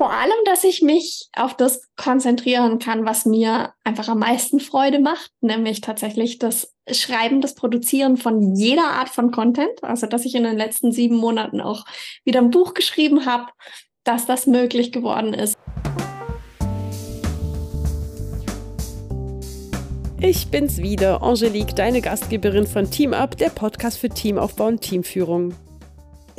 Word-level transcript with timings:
Vor 0.00 0.14
allem, 0.14 0.32
dass 0.46 0.64
ich 0.64 0.80
mich 0.80 1.28
auf 1.36 1.54
das 1.54 1.82
konzentrieren 1.94 2.78
kann, 2.78 3.04
was 3.04 3.26
mir 3.26 3.74
einfach 3.84 4.08
am 4.08 4.20
meisten 4.20 4.58
Freude 4.58 4.98
macht, 4.98 5.30
nämlich 5.42 5.82
tatsächlich 5.82 6.38
das 6.38 6.74
Schreiben, 6.90 7.42
das 7.42 7.54
Produzieren 7.54 8.16
von 8.16 8.56
jeder 8.56 8.84
Art 8.84 9.10
von 9.10 9.30
Content. 9.30 9.84
Also, 9.84 10.06
dass 10.06 10.24
ich 10.24 10.34
in 10.34 10.44
den 10.44 10.56
letzten 10.56 10.90
sieben 10.90 11.16
Monaten 11.16 11.60
auch 11.60 11.84
wieder 12.24 12.40
ein 12.40 12.48
Buch 12.48 12.72
geschrieben 12.72 13.26
habe, 13.26 13.48
dass 14.02 14.24
das 14.24 14.46
möglich 14.46 14.90
geworden 14.90 15.34
ist. 15.34 15.58
Ich 20.18 20.50
bin's 20.50 20.78
wieder, 20.78 21.22
Angelique, 21.22 21.76
deine 21.76 22.00
Gastgeberin 22.00 22.66
von 22.66 22.90
Team 22.90 23.12
Up, 23.12 23.36
der 23.36 23.50
Podcast 23.50 23.98
für 23.98 24.08
Teamaufbau 24.08 24.68
und 24.68 24.80
Teamführung. 24.80 25.54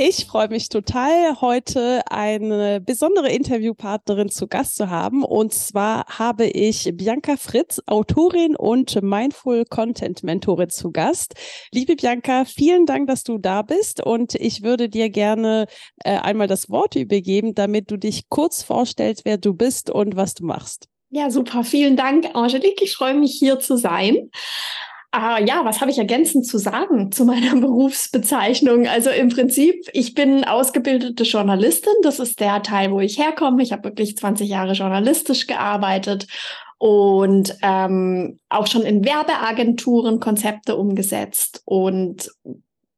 Ich 0.03 0.25
freue 0.25 0.47
mich 0.47 0.67
total, 0.69 1.41
heute 1.41 2.01
eine 2.09 2.81
besondere 2.81 3.29
Interviewpartnerin 3.29 4.29
zu 4.29 4.47
Gast 4.47 4.75
zu 4.75 4.89
haben. 4.89 5.23
Und 5.23 5.53
zwar 5.53 6.07
habe 6.07 6.47
ich 6.47 6.89
Bianca 6.95 7.37
Fritz, 7.37 7.79
Autorin 7.85 8.55
und 8.55 8.99
Mindful 9.03 9.63
Content 9.65 10.23
Mentorin 10.23 10.71
zu 10.71 10.91
Gast. 10.91 11.35
Liebe 11.71 11.95
Bianca, 11.95 12.45
vielen 12.45 12.87
Dank, 12.87 13.09
dass 13.09 13.23
du 13.23 13.37
da 13.37 13.61
bist. 13.61 14.03
Und 14.03 14.33
ich 14.33 14.63
würde 14.63 14.89
dir 14.89 15.11
gerne 15.11 15.67
äh, 16.03 16.17
einmal 16.17 16.47
das 16.47 16.71
Wort 16.71 16.95
übergeben, 16.95 17.53
damit 17.53 17.91
du 17.91 17.97
dich 17.97 18.27
kurz 18.27 18.63
vorstellst, 18.63 19.23
wer 19.23 19.37
du 19.37 19.53
bist 19.53 19.91
und 19.91 20.15
was 20.15 20.33
du 20.33 20.47
machst. 20.47 20.87
Ja, 21.11 21.29
super. 21.29 21.63
Vielen 21.63 21.95
Dank, 21.95 22.27
Angelique. 22.33 22.81
Ich 22.81 22.95
freue 22.95 23.13
mich, 23.13 23.37
hier 23.37 23.59
zu 23.59 23.77
sein. 23.77 24.31
Ah, 25.13 25.39
ja, 25.39 25.65
was 25.65 25.81
habe 25.81 25.91
ich 25.91 25.97
ergänzend 25.97 26.45
zu 26.45 26.57
sagen 26.57 27.11
zu 27.11 27.25
meiner 27.25 27.55
Berufsbezeichnung? 27.55 28.87
Also 28.87 29.09
im 29.09 29.29
Prinzip, 29.29 29.89
ich 29.93 30.13
bin 30.13 30.45
ausgebildete 30.45 31.23
Journalistin. 31.23 31.93
Das 32.01 32.19
ist 32.19 32.39
der 32.39 32.63
Teil, 32.63 32.91
wo 32.91 33.01
ich 33.01 33.17
herkomme. 33.17 33.61
Ich 33.61 33.73
habe 33.73 33.83
wirklich 33.83 34.15
20 34.15 34.47
Jahre 34.47 34.73
journalistisch 34.73 35.47
gearbeitet 35.47 36.27
und 36.77 37.55
ähm, 37.61 38.39
auch 38.49 38.67
schon 38.67 38.83
in 38.83 39.03
Werbeagenturen 39.03 40.19
Konzepte 40.19 40.77
umgesetzt 40.77 41.61
und 41.65 42.31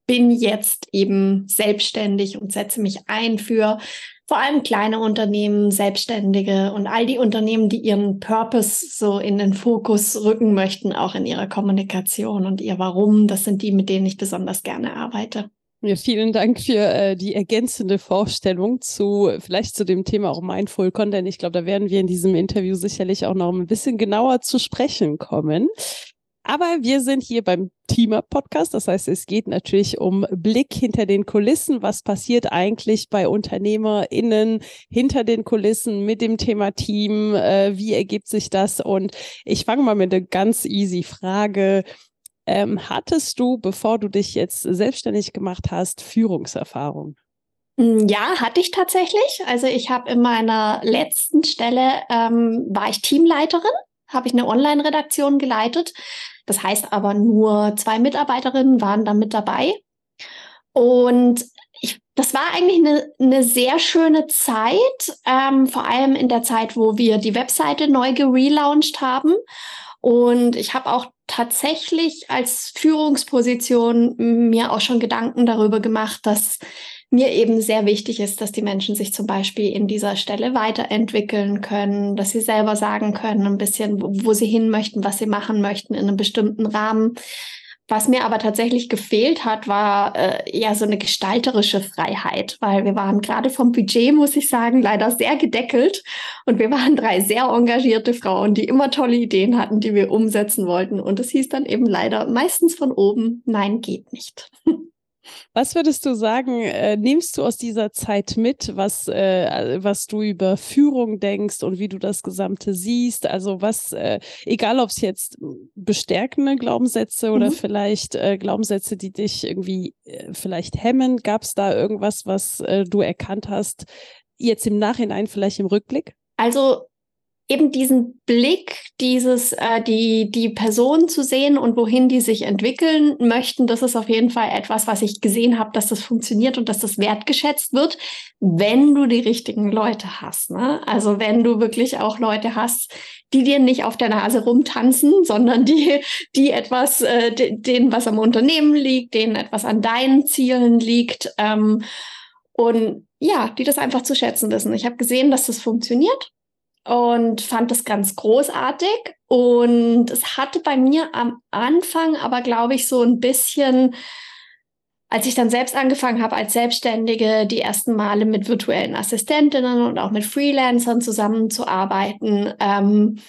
bin 0.06 0.32
jetzt 0.32 0.88
eben 0.92 1.48
selbstständig 1.48 2.40
und 2.40 2.54
setze 2.54 2.80
mich 2.80 3.00
ein 3.08 3.40
für 3.40 3.80
vor 4.28 4.38
allem 4.38 4.64
kleine 4.64 5.00
Unternehmen, 5.00 5.72
Selbstständige 5.72 6.74
und 6.74 6.88
all 6.88 7.06
die 7.06 7.18
Unternehmen, 7.18 7.70
die 7.70 7.80
ihren 7.80 8.20
Purpose 8.20 8.86
so 8.90 9.20
in 9.20 9.38
den 9.38 9.54
Fokus 9.54 10.24
rücken 10.24 10.54
möchten, 10.54 10.94
auch 10.94 11.16
in 11.16 11.26
ihrer 11.26 11.48
Kommunikation 11.48 12.46
und 12.46 12.62
ihr 12.62 12.80
Warum. 12.80 13.28
Das 13.28 13.44
sind 13.44 13.62
die, 13.62 13.72
mit 13.72 13.90
denen 13.90 14.06
ich 14.06 14.18
besonders 14.18 14.64
gerne 14.64 14.96
arbeite. 14.96 15.50
Ja, 15.86 15.98
vielen 15.98 16.32
Dank 16.32 16.62
für 16.62 16.78
äh, 16.78 17.18
die 17.18 17.36
ergänzende 17.36 18.00
Vorstellung 18.00 18.80
zu 18.80 19.30
vielleicht 19.40 19.76
zu 19.76 19.84
dem 19.84 20.06
Thema 20.06 20.30
auch 20.30 20.42
Mindful 20.42 20.92
Content. 20.92 21.28
Ich 21.28 21.38
glaube, 21.38 21.60
da 21.60 21.66
werden 21.66 21.90
wir 21.90 22.00
in 22.00 22.08
diesem 22.08 22.36
Interview 22.36 22.76
sicherlich 22.76 23.26
auch 23.26 23.34
noch 23.34 23.52
ein 23.52 23.68
bisschen 23.68 23.98
genauer 23.98 24.40
zu 24.40 24.60
sprechen 24.60 25.18
kommen. 25.18 25.68
Aber 26.44 26.78
wir 26.82 27.00
sind 27.00 27.24
hier 27.24 27.42
beim 27.42 27.72
Teamer 27.88 28.22
Podcast. 28.22 28.74
Das 28.74 28.88
heißt, 28.88 29.08
es 29.08 29.26
geht 29.26 29.48
natürlich 29.48 30.00
um 30.00 30.26
Blick 30.32 30.74
hinter 30.74 31.06
den 31.06 31.26
Kulissen. 31.26 31.82
Was 31.82 32.04
passiert 32.04 32.52
eigentlich 32.52 33.10
bei 33.10 33.28
UnternehmerInnen 33.28 34.62
hinter 34.90 35.24
den 35.24 35.46
Kulissen 35.46 36.06
mit 36.06 36.22
dem 36.22 36.38
Thema 36.38 36.72
Team? 36.72 37.34
Äh, 37.34 37.78
wie 37.78 37.94
ergibt 37.94 38.28
sich 38.28 38.50
das? 38.50 38.82
Und 38.82 39.16
ich 39.46 39.64
fange 39.64 39.84
mal 39.84 39.96
mit 39.96 40.14
einer 40.14 40.26
ganz 40.26 40.66
easy 40.66 41.04
Frage. 41.04 41.84
Ähm, 42.46 42.90
hattest 42.90 43.40
du, 43.40 43.58
bevor 43.58 43.98
du 43.98 44.10
dich 44.10 44.36
jetzt 44.36 44.64
selbstständig 44.64 45.32
gemacht 45.32 45.72
hast, 45.72 46.02
Führungserfahrung? 46.02 47.16
Hm, 47.80 48.08
ja, 48.10 48.42
hatte 48.42 48.60
ich 48.60 48.72
tatsächlich. 48.72 49.42
Also 49.48 49.68
ich 49.68 49.90
habe 49.90 50.12
in 50.12 50.22
meiner 50.22 50.82
letzten 50.84 51.46
Stelle 51.46 52.02
ähm, 52.10 52.68
war 52.70 52.90
ich 52.90 53.02
Teamleiterin 53.02 53.72
habe 54.14 54.28
ich 54.28 54.34
eine 54.34 54.48
Online-Redaktion 54.48 55.40
geleitet. 55.40 55.94
Das 56.46 56.64
heißt 56.64 56.92
aber 56.92 57.14
nur 57.14 57.76
zwei 57.78 58.00
Mitarbeiterinnen 58.00 58.82
waren 58.82 59.06
da 59.06 59.14
mit 59.14 59.34
dabei. 59.34 59.74
Und 60.74 61.46
ich, 61.82 62.00
das 62.16 62.34
war 62.34 62.54
eigentlich 62.54 62.80
eine, 62.80 63.12
eine 63.20 63.44
sehr 63.44 63.80
schöne 63.80 64.28
Zeit, 64.28 65.18
ähm, 65.26 65.68
vor 65.68 65.88
allem 65.88 66.16
in 66.16 66.30
der 66.30 66.44
Zeit, 66.44 66.76
wo 66.76 66.98
wir 66.98 67.18
die 67.18 67.36
Webseite 67.36 67.88
neu 67.88 68.14
gelauncht 68.14 69.02
haben. 69.02 69.34
Und 70.02 70.56
ich 70.56 70.74
habe 70.74 70.92
auch 70.92 71.08
tatsächlich 71.28 72.30
als 72.30 72.74
Führungsposition 72.76 74.16
mir 74.18 74.72
auch 74.72 74.82
schon 74.82 75.00
Gedanken 75.00 75.46
darüber 75.46 75.80
gemacht, 75.80 76.26
dass 76.26 76.60
mir 77.14 77.32
eben 77.32 77.62
sehr 77.62 77.86
wichtig 77.86 78.20
ist, 78.20 78.42
dass 78.42 78.52
die 78.52 78.64
Menschen 78.64 78.96
sich 78.96 79.14
zum 79.14 79.28
Beispiel 79.28 79.72
in 79.72 79.88
dieser 79.88 80.16
Stelle 80.16 80.54
weiterentwickeln 80.54 81.62
können, 81.62 82.16
dass 82.16 82.32
sie 82.32 82.42
selber 82.42 82.76
sagen 82.76 83.14
können, 83.14 83.46
ein 83.46 83.58
bisschen, 83.58 84.02
wo, 84.02 84.34
sie 84.34 84.48
hin 84.48 84.70
möchten, 84.70 85.04
was 85.04 85.20
sie 85.20 85.28
machen 85.28 85.62
möchten 85.62 85.94
in 85.94 86.08
einem 86.08 86.18
bestimmten 86.18 86.66
Rahmen. 86.66 87.14
Was 87.90 88.08
mir 88.08 88.24
aber 88.24 88.40
tatsächlich 88.40 88.90
gefehlt 88.90 89.46
hat, 89.46 89.68
war 89.68 90.16
äh, 90.16 90.58
ja 90.58 90.74
so 90.74 90.86
eine 90.86 90.98
gestalterische 90.98 91.82
Freiheit, 91.82 92.58
weil 92.62 92.86
wir 92.86 92.96
waren 92.96 93.22
gerade 93.22 93.50
vom 93.50 93.74
Budget, 93.74 94.16
muss 94.16 94.36
ich 94.36 94.50
sagen, 94.50 94.82
leider 94.82 95.12
sehr 95.12 95.36
gedeckelt 95.36 96.04
und 96.46 96.60
wir 96.60 96.72
waren 96.72 96.96
drei 96.96 97.20
sehr 97.20 97.44
engagierte 97.44 98.14
Frauen, 98.14 98.54
die 98.54 98.64
immer 98.64 98.90
tolle 98.90 99.18
Ideen 99.18 99.60
hatten, 99.60 99.82
die 99.82 99.94
wir 99.94 100.12
umsetzen 100.12 100.66
wollten. 100.66 101.00
Und 101.00 101.20
es 101.20 101.30
hieß 101.30 101.50
dann 101.50 101.66
eben 101.66 101.86
leider 101.86 102.28
meistens 102.30 102.74
von 102.74 102.92
oben, 102.92 103.44
nein, 103.46 103.82
geht 103.82 104.12
nicht. 104.14 104.50
Was 105.54 105.76
würdest 105.76 106.06
du 106.06 106.16
sagen, 106.16 106.62
äh, 106.62 106.98
nimmst 106.98 107.38
du 107.38 107.44
aus 107.44 107.58
dieser 107.58 107.92
Zeit 107.92 108.38
mit, 108.38 108.76
was, 108.76 109.08
äh, 109.08 109.80
was 109.82 110.08
du 110.08 110.22
über 110.22 110.58
Führung 110.58 111.20
denkst 111.20 111.64
und 111.64 111.80
wie 111.80 111.88
du 111.88 112.00
das 112.00 112.24
Gesamte 112.24 112.74
siehst? 112.74 113.26
Also 113.28 113.62
was, 113.62 113.92
äh, 113.92 114.20
egal 114.46 114.80
ob 114.80 114.90
es 114.90 115.02
jetzt 115.02 115.38
bestärkende 115.76 116.56
Glaubenssätze 116.56 117.32
oder 117.32 117.48
mhm. 117.48 117.54
vielleicht 117.54 118.16
äh, 118.16 118.38
Glaubenssätze, 118.38 118.98
die 118.98 119.12
dich 119.12 119.44
irgendwie 119.44 119.96
äh, 120.06 120.34
vielleicht 120.34 120.82
hemmen, 120.82 121.18
gab 121.18 121.44
es 121.44 121.54
da 121.54 121.74
irgendwas, 121.76 122.26
was 122.26 122.60
äh, 122.62 122.84
du 122.84 123.02
erkannt 123.02 123.50
hast, 123.50 123.86
jetzt 124.38 124.68
im 124.68 124.78
Nachhinein 124.80 125.28
vielleicht 125.28 125.60
im 125.60 125.68
Rückblick? 125.68 126.16
Also 126.38 126.84
eben 127.54 127.72
diesen 127.72 128.22
Blick, 128.26 128.78
dieses, 129.00 129.54
äh, 129.54 129.82
die, 129.82 130.32
die 130.32 130.50
Person 130.50 131.08
zu 131.08 131.24
sehen 131.24 131.58
und 131.58 131.78
wohin 131.78 132.10
die 132.10 132.22
sich 132.22 132.44
entwickeln 132.44 133.16
möchten, 133.20 133.68
das 133.68 133.82
ist 133.84 133.96
auf 133.96 134.10
jeden 134.10 134.32
Fall 134.32 134.50
etwas, 134.52 134.88
was 134.88 135.02
ich 135.02 135.22
gesehen 135.22 135.60
habe, 135.60 135.72
dass 135.74 135.88
das 135.88 136.02
funktioniert 136.02 136.58
und 136.58 136.68
dass 136.68 136.80
das 136.80 136.98
wertgeschätzt 136.98 137.74
wird, 137.74 137.98
wenn 138.40 138.96
du 138.96 139.06
die 139.06 139.20
richtigen 139.20 139.72
Leute 139.72 140.22
hast. 140.22 140.52
Ne? 140.52 140.86
Also 140.88 141.20
wenn 141.20 141.44
du 141.44 141.60
wirklich 141.60 142.00
auch 142.00 142.20
Leute 142.20 142.56
hast, 142.56 142.92
die 143.34 143.44
dir 143.44 143.60
nicht 143.60 143.84
auf 143.84 143.98
der 143.98 144.10
Nase 144.10 144.44
rumtanzen, 144.44 145.24
sondern 145.24 145.66
die, 145.66 146.02
die 146.36 146.52
etwas, 146.52 147.02
äh, 147.02 147.32
denen 147.52 147.92
was 147.92 148.08
am 148.08 148.18
Unternehmen 148.18 148.74
liegt, 148.74 149.14
denen 149.14 149.36
etwas 149.36 149.64
an 149.64 149.82
deinen 149.82 150.26
Zielen 150.26 150.80
liegt. 150.80 151.32
Ähm, 151.38 151.84
und 152.54 153.08
ja, 153.20 153.50
die 153.50 153.64
das 153.64 153.78
einfach 153.78 154.02
zu 154.02 154.16
schätzen 154.16 154.52
wissen. 154.52 154.74
Ich 154.74 154.86
habe 154.86 154.98
gesehen, 154.98 155.32
dass 155.32 155.48
das 155.48 155.60
funktioniert 155.60 156.33
und 156.86 157.42
fand 157.42 157.72
das 157.72 157.84
ganz 157.84 158.16
großartig. 158.16 159.16
Und 159.28 160.12
es 160.12 160.38
hatte 160.38 160.60
bei 160.60 160.78
mir 160.78 161.10
am 161.14 161.42
Anfang 161.52 162.16
aber, 162.16 162.42
glaube 162.42 162.76
ich, 162.76 162.88
so 162.88 163.02
ein 163.02 163.20
bisschen, 163.20 163.96
als 165.10 165.26
ich 165.26 165.36
dann 165.36 165.50
selbst 165.50 165.76
angefangen 165.76 166.22
habe 166.22 166.36
als 166.36 166.54
Selbstständige, 166.54 167.48
die 167.48 167.62
ersten 167.62 167.96
Male 167.96 168.26
mit 168.26 168.48
virtuellen 168.48 168.96
Assistentinnen 168.96 169.82
und 169.82 169.98
auch 169.98 170.12
mit 170.12 170.26
Freelancern 170.26 171.02
zusammenzuarbeiten, 171.02 172.54
ähm, 172.60 173.20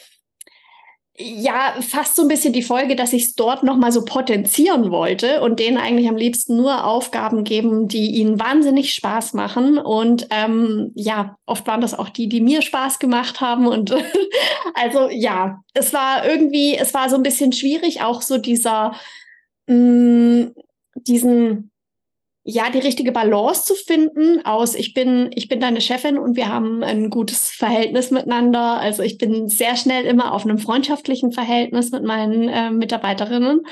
ja 1.17 1.77
fast 1.81 2.17
so 2.17 2.23
ein 2.23 2.29
bisschen 2.29 2.53
die 2.53 2.63
Folge, 2.63 2.97
dass 2.97 3.13
ich 3.13 3.25
es 3.25 3.35
dort 3.35 3.63
nochmal 3.63 3.93
so 3.93 4.05
potenzieren 4.05 4.91
wollte 4.91 5.43
und 5.43 5.61
denen 5.61 5.77
eigentlich 5.77 6.09
am 6.09 6.17
liebsten 6.17 6.57
nur 6.57 6.85
Aufgaben 6.85 7.45
geben, 7.45 7.87
die 7.87 8.17
ihnen 8.17 8.41
wahnsinnig 8.41 8.95
Spaß 8.95 9.33
machen. 9.35 9.79
Und 9.79 10.27
ähm, 10.31 10.91
ja, 10.95 11.37
oft 11.47 11.67
waren 11.69 11.81
das 11.81 11.95
auch 11.95 12.09
die, 12.09 12.29
die 12.29 12.41
mir 12.41 12.63
Spaß 12.63 12.99
gemacht 12.99 13.41
haben. 13.41 13.67
Und 13.69 13.95
also 14.75 15.09
ja, 15.09 15.61
es 15.73 15.93
war 15.93 16.27
irgendwie, 16.27 16.77
es 16.77 16.93
war 16.95 17.09
so 17.09 17.17
ein 17.17 17.23
bisschen 17.23 17.53
schwierig, 17.53 18.03
auch 18.03 18.21
so 18.21 18.39
dieser, 18.39 18.95
mh, 19.69 19.77
mm, 19.77 20.55
diesen 20.97 21.71
ja, 22.47 22.71
die 22.71 22.79
richtige 22.79 23.11
Balance 23.11 23.65
zu 23.65 23.75
finden 23.75 24.45
aus, 24.45 24.75
ich 24.75 24.93
bin, 24.93 25.31
ich 25.35 25.49
bin 25.49 25.61
deine 25.61 25.81
Chefin 25.81 26.19
und 26.19 26.37
wir 26.37 26.49
haben 26.51 26.83
ein 26.85 27.09
gutes 27.09 27.49
Verhältnis 27.49 28.11
miteinander. 28.11 28.79
Also 28.79 29.03
ich 29.03 29.17
bin 29.17 29.49
sehr 29.49 29.77
schnell 29.77 30.05
immer 30.05 30.33
auf 30.33 30.45
einem 30.45 30.59
freundschaftlichen 30.59 31.33
Verhältnis 31.33 31.91
mit 31.91 32.05
meinen 32.05 32.51
äh, 32.51 32.71
Mitarbeiterinnen. 32.71 33.63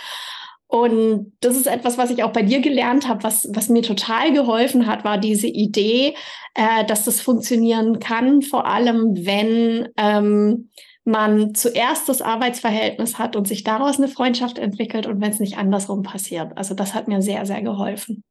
Und 0.68 1.34
das 1.40 1.54
ist 1.54 1.66
etwas, 1.66 1.98
was 1.98 2.10
ich 2.10 2.24
auch 2.24 2.32
bei 2.32 2.40
dir 2.40 2.60
gelernt 2.60 3.06
habe, 3.06 3.22
was, 3.24 3.46
was 3.52 3.68
mir 3.68 3.82
total 3.82 4.32
geholfen 4.32 4.86
hat, 4.86 5.04
war 5.04 5.18
diese 5.18 5.48
Idee, 5.48 6.14
äh, 6.54 6.86
dass 6.86 7.04
das 7.04 7.20
funktionieren 7.20 8.00
kann, 8.00 8.40
vor 8.40 8.64
allem 8.64 9.26
wenn 9.26 9.90
ähm, 9.98 10.70
man 11.04 11.54
zuerst 11.54 12.08
das 12.08 12.22
Arbeitsverhältnis 12.22 13.18
hat 13.18 13.36
und 13.36 13.46
sich 13.46 13.64
daraus 13.64 13.98
eine 13.98 14.08
Freundschaft 14.08 14.56
entwickelt 14.56 15.06
und 15.06 15.20
wenn 15.20 15.30
es 15.30 15.40
nicht 15.40 15.58
andersrum 15.58 16.04
passiert. 16.04 16.56
Also 16.56 16.74
das 16.74 16.94
hat 16.94 17.06
mir 17.06 17.20
sehr, 17.20 17.44
sehr 17.44 17.60
geholfen. 17.60 18.24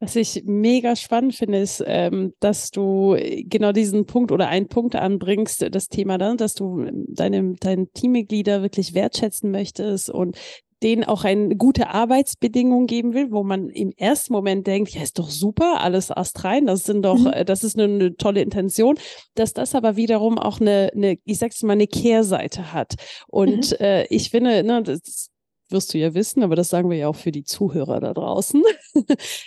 Was 0.00 0.16
ich 0.16 0.42
mega 0.44 0.96
spannend 0.96 1.34
finde, 1.34 1.58
ist, 1.58 1.82
ähm, 1.86 2.34
dass 2.40 2.70
du 2.70 3.16
genau 3.44 3.72
diesen 3.72 4.06
Punkt 4.06 4.32
oder 4.32 4.48
einen 4.48 4.68
Punkt 4.68 4.96
anbringst, 4.96 5.66
das 5.70 5.88
Thema 5.88 6.18
dann, 6.18 6.36
dass 6.36 6.54
du 6.54 6.84
deine, 7.08 7.54
deine 7.60 7.86
Teammitglieder 7.88 8.62
wirklich 8.62 8.94
wertschätzen 8.94 9.50
möchtest 9.50 10.10
und 10.10 10.36
denen 10.84 11.04
auch 11.04 11.24
eine 11.24 11.56
gute 11.56 11.88
Arbeitsbedingung 11.88 12.86
geben 12.86 13.14
will, 13.14 13.32
wo 13.32 13.42
man 13.42 13.70
im 13.70 13.92
ersten 13.96 14.34
Moment 14.34 14.66
denkt, 14.66 14.90
ja, 14.90 15.02
ist 15.02 15.18
doch 15.18 15.30
super, 15.30 15.80
alles 15.80 16.10
astrein, 16.10 16.66
das 16.66 16.84
sind 16.84 17.02
doch, 17.02 17.18
mhm. 17.18 17.32
Äh, 17.32 17.44
das 17.44 17.64
ist 17.64 17.78
eine, 17.78 17.92
eine, 17.92 18.16
tolle 18.16 18.42
Intention, 18.42 18.96
dass 19.34 19.54
das 19.54 19.74
aber 19.74 19.96
wiederum 19.96 20.38
auch 20.38 20.60
eine, 20.60 20.90
eine 20.94 21.16
ich 21.24 21.38
sag's 21.38 21.62
mal, 21.62 21.72
eine 21.72 21.86
Kehrseite 21.86 22.72
hat. 22.72 22.94
Und 23.28 23.70
mhm. 23.70 23.76
äh, 23.80 24.04
ich 24.08 24.30
finde, 24.30 24.62
ne, 24.62 24.82
das 24.82 25.30
wirst 25.70 25.94
du 25.94 25.98
ja 25.98 26.14
wissen, 26.14 26.42
aber 26.42 26.56
das 26.56 26.68
sagen 26.68 26.90
wir 26.90 26.96
ja 26.96 27.08
auch 27.08 27.16
für 27.16 27.32
die 27.32 27.44
Zuhörer 27.44 28.00
da 28.00 28.14
draußen, 28.14 28.62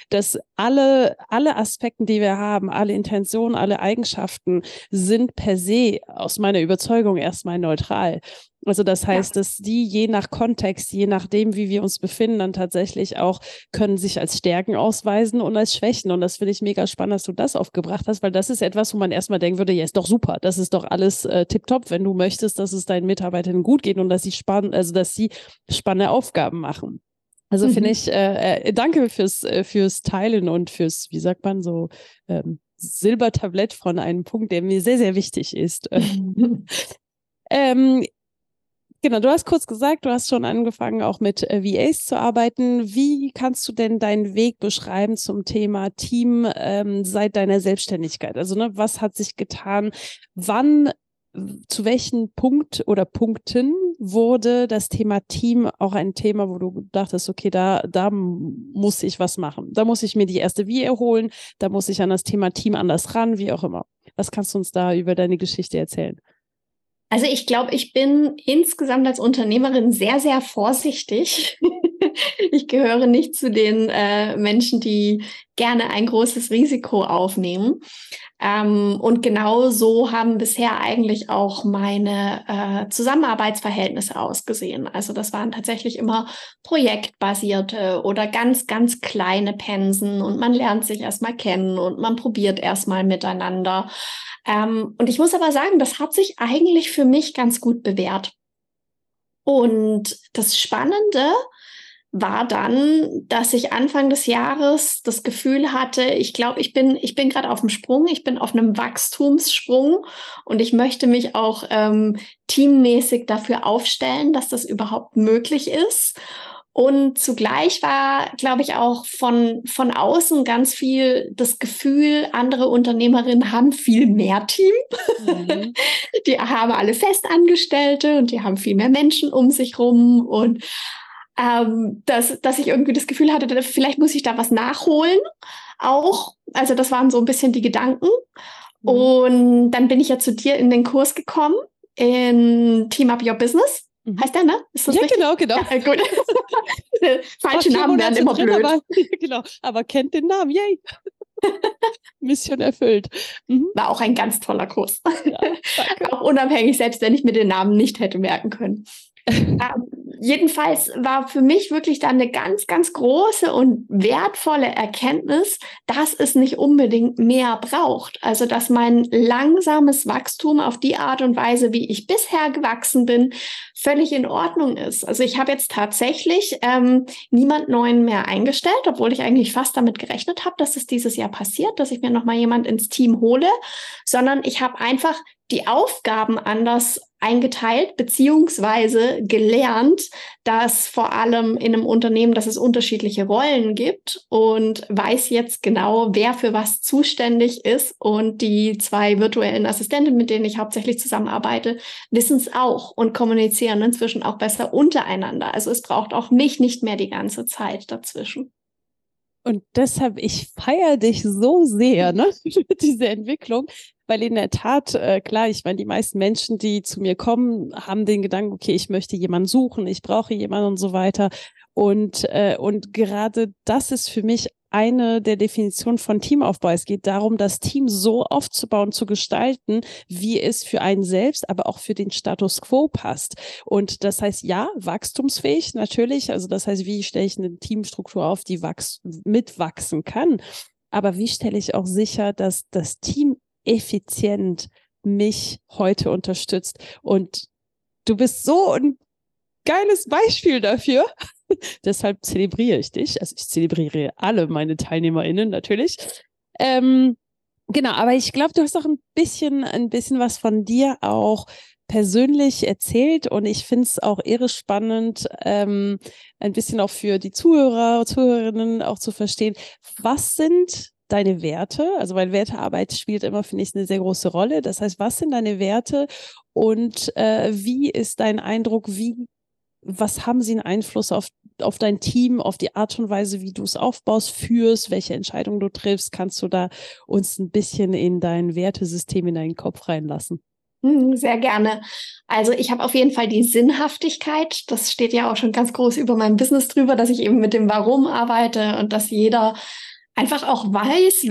dass 0.10 0.38
alle, 0.56 1.16
alle 1.30 1.56
Aspekte, 1.56 2.06
die 2.06 2.22
wir 2.22 2.38
haben, 2.38 2.70
alle 2.70 2.94
Intentionen, 2.94 3.56
alle 3.56 3.80
Eigenschaften 3.80 4.62
sind 4.90 5.36
per 5.36 5.58
se 5.58 6.00
aus 6.08 6.40
meiner 6.40 6.62
Überzeugung 6.62 7.18
erstmal 7.18 7.60
neutral. 7.60 8.22
Also 8.68 8.84
das 8.84 9.08
heißt, 9.08 9.36
ja. 9.36 9.40
dass 9.40 9.58
die 9.58 9.86
je 9.86 10.08
nach 10.08 10.30
Kontext, 10.30 10.92
je 10.92 11.08
nachdem, 11.08 11.56
wie 11.56 11.70
wir 11.70 11.84
uns 11.84 12.00
befinden, 12.00 12.40
dann 12.40 12.54
tatsächlich 12.54 13.18
auch 13.18 13.40
können 13.72 13.98
sich 13.98 14.20
als 14.20 14.38
Stärken 14.38 14.76
ausweisen 14.76 15.42
und 15.42 15.56
als 15.58 15.76
Schwächen. 15.76 16.12
Und 16.12 16.22
das 16.22 16.38
finde 16.38 16.52
ich 16.52 16.62
mega 16.62 16.88
spannend, 16.88 17.16
dass 17.16 17.24
du 17.24 17.32
das 17.32 17.56
aufgebracht 17.56 18.06
hast, 18.08 18.22
weil 18.24 18.32
das 18.32 18.50
ist 18.50 18.62
etwas, 18.62 18.94
wo 18.94 18.98
man 18.98 19.12
erstmal 19.12 19.40
denken 19.40 19.58
würde, 19.58 19.74
ja, 19.74 19.84
ist 19.84 19.98
doch 19.98 20.08
super, 20.08 20.38
das 20.42 20.58
ist 20.58 20.74
doch 20.74 20.84
alles 20.84 21.26
äh, 21.26 21.46
tipptopp, 21.46 21.90
wenn 21.90 22.04
du 22.04 22.14
möchtest, 22.14 22.60
dass 22.60 22.74
es 22.74 22.86
deinen 22.86 23.06
Mitarbeitern 23.06 23.64
gut 23.64 23.84
geht 23.84 23.98
und 23.98 24.10
dass 24.10 24.24
sie 24.24 24.32
spannend, 24.32 24.76
also 24.76 24.94
dass 24.94 25.14
sie 25.16 25.30
spannende 25.70 26.10
Aufgaben 26.10 26.60
machen. 26.60 27.02
Also 27.50 27.68
mhm. 27.68 27.72
finde 27.72 27.90
ich, 27.90 28.12
äh, 28.12 28.60
äh, 28.62 28.74
danke 28.74 29.10
fürs, 29.10 29.44
äh, 29.44 29.64
fürs 29.64 30.02
Teilen 30.02 30.50
und 30.50 30.70
fürs, 30.70 31.08
wie 31.12 31.20
sagt 31.20 31.44
man 31.46 31.62
so, 31.62 31.90
ähm, 32.28 32.60
Silbertablett 32.76 33.74
von 33.74 34.00
einem 34.00 34.24
Punkt, 34.24 34.52
der 34.52 34.62
mir 34.62 34.82
sehr, 34.82 34.98
sehr 34.98 35.16
wichtig 35.16 35.56
ist. 35.56 35.90
ähm, 37.50 38.06
Genau, 39.04 39.20
du 39.20 39.30
hast 39.30 39.46
kurz 39.46 39.68
gesagt, 39.68 40.06
du 40.06 40.10
hast 40.10 40.28
schon 40.28 40.44
angefangen, 40.44 41.04
auch 41.04 41.20
mit 41.20 41.44
äh, 41.44 41.64
VAs 41.64 42.06
zu 42.06 42.18
arbeiten. 42.18 42.96
Wie 42.96 43.32
kannst 43.32 43.68
du 43.68 43.72
denn 43.72 44.00
deinen 44.00 44.34
Weg 44.34 44.60
beschreiben 44.60 45.18
zum 45.18 45.46
Thema 45.46 45.92
Team 45.92 46.48
ähm, 46.56 47.06
seit 47.06 47.36
deiner 47.36 47.60
Selbstständigkeit? 47.60 48.36
Also, 48.38 48.56
ne, 48.56 48.72
was 48.74 49.00
hat 49.00 49.16
sich 49.16 49.36
getan? 49.36 49.92
Wann, 50.34 50.90
zu 51.68 51.86
welchem 51.86 52.32
Punkt 52.36 52.84
oder 52.88 53.06
Punkten 53.06 53.74
wurde 54.00 54.68
das 54.68 54.90
Thema 54.90 55.20
Team 55.28 55.70
auch 55.78 55.94
ein 55.94 56.16
Thema, 56.16 56.50
wo 56.50 56.58
du 56.58 56.88
dachtest, 56.92 57.30
okay, 57.30 57.52
da, 57.52 57.84
da 57.88 58.10
muss 58.10 59.04
ich 59.04 59.20
was 59.20 59.38
machen. 59.38 59.70
Da 59.74 59.86
muss 59.86 60.02
ich 60.02 60.16
mir 60.16 60.26
die 60.26 60.38
erste 60.38 60.68
VA 60.68 60.98
holen, 60.98 61.30
da 61.60 61.70
muss 61.70 61.90
ich 61.90 62.02
an 62.02 62.10
das 62.10 62.24
Thema 62.24 62.50
Team 62.50 62.74
anders 62.74 63.14
ran, 63.14 63.38
wie 63.38 63.52
auch 63.52 63.64
immer. 63.64 63.86
Was 64.16 64.32
kannst 64.32 64.56
du 64.56 64.58
uns 64.58 64.72
da 64.72 64.96
über 64.96 65.14
deine 65.14 65.38
Geschichte 65.38 65.78
erzählen? 65.78 66.20
Also 67.10 67.26
ich 67.26 67.46
glaube, 67.46 67.74
ich 67.74 67.94
bin 67.94 68.34
insgesamt 68.46 69.08
als 69.08 69.20
Unternehmerin 69.20 69.92
sehr, 69.92 70.20
sehr 70.20 70.42
vorsichtig. 70.42 71.58
ich 72.52 72.68
gehöre 72.68 73.08
nicht 73.08 73.36
zu 73.36 73.50
den 73.50 73.90
äh, 73.90 74.36
Menschen, 74.36 74.82
die 74.82 75.24
gerne 75.56 75.90
ein 75.90 76.06
großes 76.06 76.52
Risiko 76.52 77.04
aufnehmen. 77.04 77.82
Ähm, 78.40 79.00
und 79.02 79.24
genau 79.24 79.70
so 79.70 80.12
haben 80.12 80.38
bisher 80.38 80.80
eigentlich 80.80 81.30
auch 81.30 81.64
meine 81.64 82.44
äh, 82.48 82.90
Zusammenarbeitsverhältnisse 82.90 84.16
ausgesehen. 84.16 84.88
Also 84.88 85.12
das 85.12 85.34
waren 85.34 85.52
tatsächlich 85.52 85.98
immer 85.98 86.28
projektbasierte 86.64 88.04
oder 88.04 88.28
ganz, 88.28 88.68
ganz 88.68 89.02
kleine 89.02 89.54
Pensen 89.54 90.22
und 90.22 90.40
man 90.40 90.54
lernt 90.54 90.86
sich 90.86 91.02
erstmal 91.02 91.36
kennen 91.36 91.80
und 91.80 91.98
man 91.98 92.16
probiert 92.16 92.60
erstmal 92.60 93.04
miteinander. 93.04 93.90
Ähm, 94.46 94.96
und 95.00 95.10
ich 95.10 95.18
muss 95.18 95.34
aber 95.34 95.52
sagen, 95.52 95.80
das 95.80 95.98
hat 96.00 96.14
sich 96.14 96.36
eigentlich 96.38 96.92
für 96.92 97.06
mich 97.06 97.34
ganz 97.34 97.60
gut 97.60 97.82
bewährt. 97.82 98.34
Und 99.44 100.16
das 100.34 100.60
Spannende 100.60 101.34
war 102.22 102.48
dann, 102.48 103.26
dass 103.28 103.54
ich 103.54 103.74
Anfang 103.74 104.10
des 104.10 104.26
Jahres 104.26 105.02
das 105.04 105.24
Gefühl 105.24 105.72
hatte, 105.72 106.04
ich 106.04 106.34
glaube, 106.34 106.60
ich 106.60 106.74
bin, 106.74 106.98
ich 107.02 107.16
bin 107.16 107.30
gerade 107.30 107.50
auf 107.50 107.62
dem 107.62 107.70
Sprung, 107.70 108.08
ich 108.08 108.24
bin 108.24 108.38
auf 108.38 108.54
einem 108.54 108.78
Wachstumssprung 108.78 110.06
und 110.46 110.62
ich 110.62 110.74
möchte 110.74 111.08
mich 111.08 111.36
auch 111.36 111.64
ähm, 111.70 112.18
teammäßig 112.48 113.26
dafür 113.26 113.66
aufstellen, 113.66 114.34
dass 114.34 114.50
das 114.50 114.66
überhaupt 114.66 115.16
möglich 115.16 115.70
ist. 115.70 116.20
Und 116.78 117.18
zugleich 117.18 117.82
war, 117.82 118.32
glaube 118.38 118.62
ich, 118.62 118.76
auch 118.76 119.04
von, 119.08 119.64
von 119.66 119.90
außen 119.90 120.44
ganz 120.44 120.76
viel 120.76 121.32
das 121.34 121.58
Gefühl, 121.58 122.28
andere 122.34 122.68
Unternehmerinnen 122.68 123.52
haben 123.52 123.72
viel 123.72 124.06
mehr 124.06 124.46
Team. 124.46 124.74
Mhm. 125.26 125.74
Die 126.28 126.40
haben 126.40 126.72
alle 126.72 126.94
Festangestellte 126.94 128.20
und 128.20 128.30
die 128.30 128.42
haben 128.42 128.58
viel 128.58 128.76
mehr 128.76 128.90
Menschen 128.90 129.34
um 129.34 129.50
sich 129.50 129.80
rum. 129.80 130.24
Und 130.28 130.64
ähm, 131.38 132.04
dass, 132.06 132.42
dass 132.42 132.60
ich 132.60 132.68
irgendwie 132.68 132.94
das 132.94 133.08
Gefühl 133.08 133.32
hatte, 133.32 133.62
vielleicht 133.62 134.00
muss 134.00 134.16
ich 134.16 134.24
da 134.24 134.38
was 134.38 134.52
nachholen. 134.52 135.20
Auch. 135.80 136.36
Also 136.54 136.74
das 136.74 136.92
waren 136.92 137.12
so 137.12 137.20
ein 137.20 137.26
bisschen 137.26 137.52
die 137.52 137.62
Gedanken. 137.62 138.10
Mhm. 138.82 138.90
Und 138.90 139.72
dann 139.72 139.88
bin 139.88 140.00
ich 140.00 140.10
ja 140.10 140.20
zu 140.20 140.34
dir 140.34 140.56
in 140.56 140.70
den 140.70 140.84
Kurs 140.84 141.16
gekommen 141.16 141.56
in 141.96 142.90
Team 142.90 143.10
Up 143.10 143.24
Your 143.24 143.36
Business. 143.36 143.88
Mhm. 144.04 144.20
Heißt 144.22 144.36
der, 144.36 144.44
ne? 144.44 144.60
Ist 144.74 144.88
das 144.88 144.96
ja, 144.96 145.02
richtig? 145.02 145.20
genau, 145.20 145.36
genau. 145.36 145.58
Ja, 145.70 145.78
gut. 145.78 146.02
Falsche 147.42 147.72
Namen 147.72 148.00
werden 148.00 148.18
immer 148.18 148.34
drin, 148.34 148.46
blöd. 148.46 148.66
Aber, 148.66 148.82
genau, 149.20 149.44
aber 149.62 149.84
kennt 149.84 150.14
den 150.14 150.28
Namen, 150.28 150.50
yay. 150.50 150.80
Mission 152.20 152.62
erfüllt. 152.62 153.08
Mhm. 153.48 153.68
War 153.76 153.90
auch 153.90 154.02
ein 154.02 154.16
ganz 154.16 154.40
toller 154.40 154.66
Kurs. 154.66 155.02
Ja, 155.26 155.40
auch 156.12 156.22
unabhängig, 156.22 156.78
selbst 156.78 157.02
wenn 157.02 157.14
ich 157.14 157.24
mir 157.24 157.34
den 157.34 157.50
Namen 157.50 157.78
nicht 157.78 158.00
hätte 158.00 158.18
merken 158.18 158.50
können. 158.50 158.86
ähm, 159.28 159.97
jedenfalls 160.20 160.92
war 160.96 161.28
für 161.28 161.42
mich 161.42 161.72
wirklich 161.72 162.00
dann 162.00 162.12
eine 162.12 162.30
ganz, 162.30 162.68
ganz 162.68 162.94
große 162.94 163.54
und 163.54 163.86
wertvolle 163.90 164.68
Erkenntnis, 164.68 165.60
dass 165.86 166.14
es 166.14 166.36
nicht 166.36 166.58
unbedingt 166.58 167.20
mehr 167.20 167.58
braucht. 167.58 168.20
Also, 168.22 168.46
dass 168.46 168.70
mein 168.70 169.04
langsames 169.12 170.08
Wachstum 170.08 170.60
auf 170.60 170.80
die 170.80 170.98
Art 170.98 171.22
und 171.22 171.36
Weise, 171.36 171.74
wie 171.74 171.90
ich 171.90 172.08
bisher 172.08 172.50
gewachsen 172.52 173.06
bin, 173.06 173.34
völlig 173.76 174.12
in 174.12 174.26
Ordnung 174.26 174.78
ist. 174.78 175.08
Also, 175.08 175.24
ich 175.24 175.38
habe 175.38 175.52
jetzt 175.52 175.72
tatsächlich 175.72 176.58
ähm, 176.62 177.06
niemand 177.32 177.70
neuen 177.70 178.06
mehr 178.06 178.28
eingestellt, 178.28 178.76
obwohl 178.86 179.14
ich 179.14 179.22
eigentlich 179.22 179.54
fast 179.54 179.78
damit 179.78 180.00
gerechnet 180.00 180.46
habe, 180.46 180.56
dass 180.58 180.76
es 180.76 180.86
dieses 180.86 181.16
Jahr 181.16 181.30
passiert, 181.30 181.80
dass 181.80 181.92
ich 181.92 182.02
mir 182.02 182.10
nochmal 182.10 182.38
jemand 182.38 182.68
ins 182.68 182.90
Team 182.90 183.20
hole, 183.20 183.48
sondern 184.06 184.42
ich 184.44 184.62
habe 184.62 184.80
einfach 184.80 185.16
die 185.52 185.68
Aufgaben 185.68 186.38
anders 186.38 187.00
eingeteilt 187.20 187.98
beziehungsweise 187.98 189.24
gelernt, 189.24 190.10
dass 190.44 190.88
vor 190.88 191.14
allem 191.14 191.58
in 191.58 191.74
einem 191.74 191.86
Unternehmen, 191.86 192.34
dass 192.34 192.46
es 192.46 192.58
unterschiedliche 192.58 193.26
Rollen 193.26 193.74
gibt 193.74 194.26
und 194.30 194.86
weiß 194.90 195.30
jetzt 195.30 195.64
genau, 195.64 196.14
wer 196.14 196.34
für 196.34 196.54
was 196.54 196.82
zuständig 196.82 197.66
ist. 197.66 197.96
Und 197.98 198.42
die 198.42 198.78
zwei 198.78 199.20
virtuellen 199.20 199.66
Assistenten, 199.66 200.16
mit 200.16 200.30
denen 200.30 200.46
ich 200.46 200.60
hauptsächlich 200.60 201.00
zusammenarbeite, 201.00 201.78
wissen 202.12 202.38
es 202.38 202.54
auch 202.54 202.92
und 202.92 203.14
kommunizieren 203.14 203.82
inzwischen 203.82 204.22
auch 204.22 204.38
besser 204.38 204.74
untereinander. 204.74 205.54
Also 205.54 205.72
es 205.72 205.82
braucht 205.82 206.14
auch 206.14 206.30
mich 206.30 206.60
nicht 206.60 206.84
mehr 206.84 206.98
die 206.98 207.10
ganze 207.10 207.46
Zeit 207.46 207.92
dazwischen. 207.92 208.52
Und 209.44 209.64
deshalb, 209.76 210.20
ich 210.20 210.50
feiere 210.60 210.98
dich 210.98 211.24
so 211.24 211.64
sehr, 211.64 212.12
ne, 212.12 212.30
diese 212.82 213.08
Entwicklung, 213.08 213.68
weil 214.08 214.24
in 214.24 214.36
der 214.36 214.50
Tat, 214.50 214.96
äh, 214.96 215.22
klar, 215.22 215.50
ich 215.50 215.64
meine, 215.64 215.78
die 215.78 215.86
meisten 215.86 216.18
Menschen, 216.18 216.58
die 216.58 216.82
zu 216.82 217.02
mir 217.02 217.16
kommen, 217.16 217.74
haben 217.76 218.06
den 218.06 218.22
Gedanken, 218.22 218.54
okay, 218.54 218.74
ich 218.74 218.90
möchte 218.90 219.16
jemanden 219.16 219.48
suchen, 219.48 219.86
ich 219.88 220.02
brauche 220.02 220.34
jemanden 220.34 220.68
und 220.70 220.78
so 220.78 220.94
weiter. 220.94 221.30
Und, 221.74 222.24
äh, 222.30 222.58
und 222.58 222.94
gerade 222.94 223.54
das 223.66 223.92
ist 223.92 224.10
für 224.10 224.24
mich 224.24 224.48
eine 224.70 225.22
der 225.22 225.38
Definitionen 225.38 225.98
von 225.98 226.20
Teamaufbau. 226.20 226.70
Es 226.70 226.86
geht 226.86 227.08
darum, 227.08 227.38
das 227.38 227.60
Team 227.60 227.88
so 227.88 228.24
aufzubauen, 228.24 228.92
zu 228.92 229.06
gestalten, 229.06 229.82
wie 230.08 230.42
es 230.42 230.64
für 230.64 230.82
einen 230.82 231.04
selbst, 231.04 231.50
aber 231.50 231.68
auch 231.68 231.80
für 231.80 231.94
den 231.94 232.12
Status 232.12 232.62
quo 232.62 232.88
passt. 232.88 233.36
Und 233.66 234.04
das 234.04 234.22
heißt, 234.22 234.44
ja, 234.44 234.70
wachstumsfähig 234.76 235.74
natürlich. 235.74 236.32
Also 236.32 236.48
das 236.48 236.68
heißt, 236.68 236.86
wie 236.86 237.04
stelle 237.04 237.26
ich 237.26 237.38
eine 237.38 237.58
Teamstruktur 237.58 238.26
auf, 238.26 238.44
die 238.44 238.62
wachs 238.62 239.00
mitwachsen 239.24 240.04
kann? 240.04 240.42
Aber 240.90 241.18
wie 241.18 241.28
stelle 241.28 241.58
ich 241.58 241.76
auch 241.76 241.86
sicher, 241.86 242.34
dass 242.34 242.64
das 242.72 243.00
Team 243.00 243.38
effizient 243.68 244.70
mich 245.04 245.60
heute 245.70 246.12
unterstützt? 246.12 246.80
Und 247.02 247.48
du 248.06 248.16
bist 248.16 248.44
so 248.44 248.72
ein 248.72 248.98
geiles 249.66 250.06
Beispiel 250.06 250.62
dafür. 250.62 251.06
Deshalb 251.86 252.24
zelebriere 252.24 252.80
ich 252.80 252.92
dich. 252.92 253.22
Also 253.22 253.36
ich 253.38 253.48
zelebriere 253.48 254.12
alle 254.16 254.48
meine 254.48 254.78
TeilnehmerInnen 254.78 255.50
natürlich. 255.50 255.98
Ähm, 256.60 257.18
genau, 257.68 257.92
aber 257.92 258.14
ich 258.14 258.32
glaube, 258.32 258.54
du 258.54 258.62
hast 258.62 258.78
auch 258.78 258.86
ein 258.86 259.00
bisschen, 259.14 259.64
ein 259.64 259.90
bisschen 259.90 260.20
was 260.20 260.38
von 260.38 260.66
dir 260.66 260.98
auch 261.02 261.46
persönlich 261.88 262.68
erzählt 262.68 263.28
und 263.28 263.46
ich 263.46 263.66
finde 263.66 263.86
es 263.86 264.00
auch 264.00 264.20
irre 264.24 264.50
spannend, 264.50 265.28
ähm, 265.46 266.00
ein 266.40 266.52
bisschen 266.52 266.80
auch 266.82 266.90
für 266.90 267.18
die 267.18 267.32
Zuhörer, 267.32 268.06
Zuhörerinnen 268.06 268.82
auch 268.82 269.00
zu 269.00 269.12
verstehen, 269.12 269.54
was 270.02 270.36
sind 270.36 270.92
deine 271.08 271.42
Werte? 271.42 271.90
Also 272.00 272.16
weil 272.16 272.32
Wertearbeit 272.32 272.94
spielt 272.94 273.24
immer, 273.24 273.44
finde 273.44 273.64
ich, 273.64 273.76
eine 273.76 273.86
sehr 273.86 274.00
große 274.00 274.30
Rolle. 274.30 274.62
Das 274.62 274.82
heißt, 274.82 275.00
was 275.00 275.18
sind 275.18 275.32
deine 275.32 275.60
Werte 275.60 276.08
und 276.54 277.16
äh, 277.16 277.52
wie 277.54 277.90
ist 277.90 278.20
dein 278.20 278.40
Eindruck, 278.40 278.88
wie 278.88 279.16
was 279.82 280.26
haben 280.26 280.42
sie 280.42 280.54
einen 280.54 280.62
Einfluss 280.62 281.12
auf, 281.12 281.28
auf 281.62 281.78
dein 281.78 282.00
Team, 282.00 282.42
auf 282.42 282.58
die 282.58 282.76
Art 282.76 283.00
und 283.00 283.10
Weise, 283.10 283.42
wie 283.42 283.54
du 283.54 283.64
es 283.64 283.78
aufbaust, 283.78 284.32
führst, 284.32 284.92
welche 284.92 285.14
Entscheidungen 285.14 285.60
du 285.60 285.70
triffst? 285.70 286.12
Kannst 286.12 286.42
du 286.42 286.48
da 286.48 286.70
uns 287.06 287.40
ein 287.40 287.50
bisschen 287.50 287.94
in 287.94 288.20
dein 288.20 288.56
Wertesystem, 288.56 289.28
in 289.28 289.36
deinen 289.36 289.56
Kopf 289.56 289.88
reinlassen? 289.88 290.42
Hm, 290.84 291.16
sehr 291.16 291.38
gerne. 291.38 291.82
Also 292.28 292.52
ich 292.52 292.70
habe 292.70 292.84
auf 292.84 292.94
jeden 292.94 293.12
Fall 293.12 293.28
die 293.28 293.44
Sinnhaftigkeit. 293.44 294.64
Das 294.68 294.92
steht 294.92 295.14
ja 295.14 295.32
auch 295.32 295.38
schon 295.38 295.52
ganz 295.52 295.74
groß 295.74 295.98
über 295.98 296.16
mein 296.16 296.36
Business 296.36 296.68
drüber, 296.68 296.96
dass 296.96 297.10
ich 297.10 297.22
eben 297.22 297.40
mit 297.40 297.54
dem 297.54 297.70
Warum 297.70 298.06
arbeite 298.08 298.78
und 298.78 298.94
dass 298.94 299.10
jeder 299.10 299.56
einfach 300.18 300.48
auch 300.48 300.74
weiß, 300.74 301.28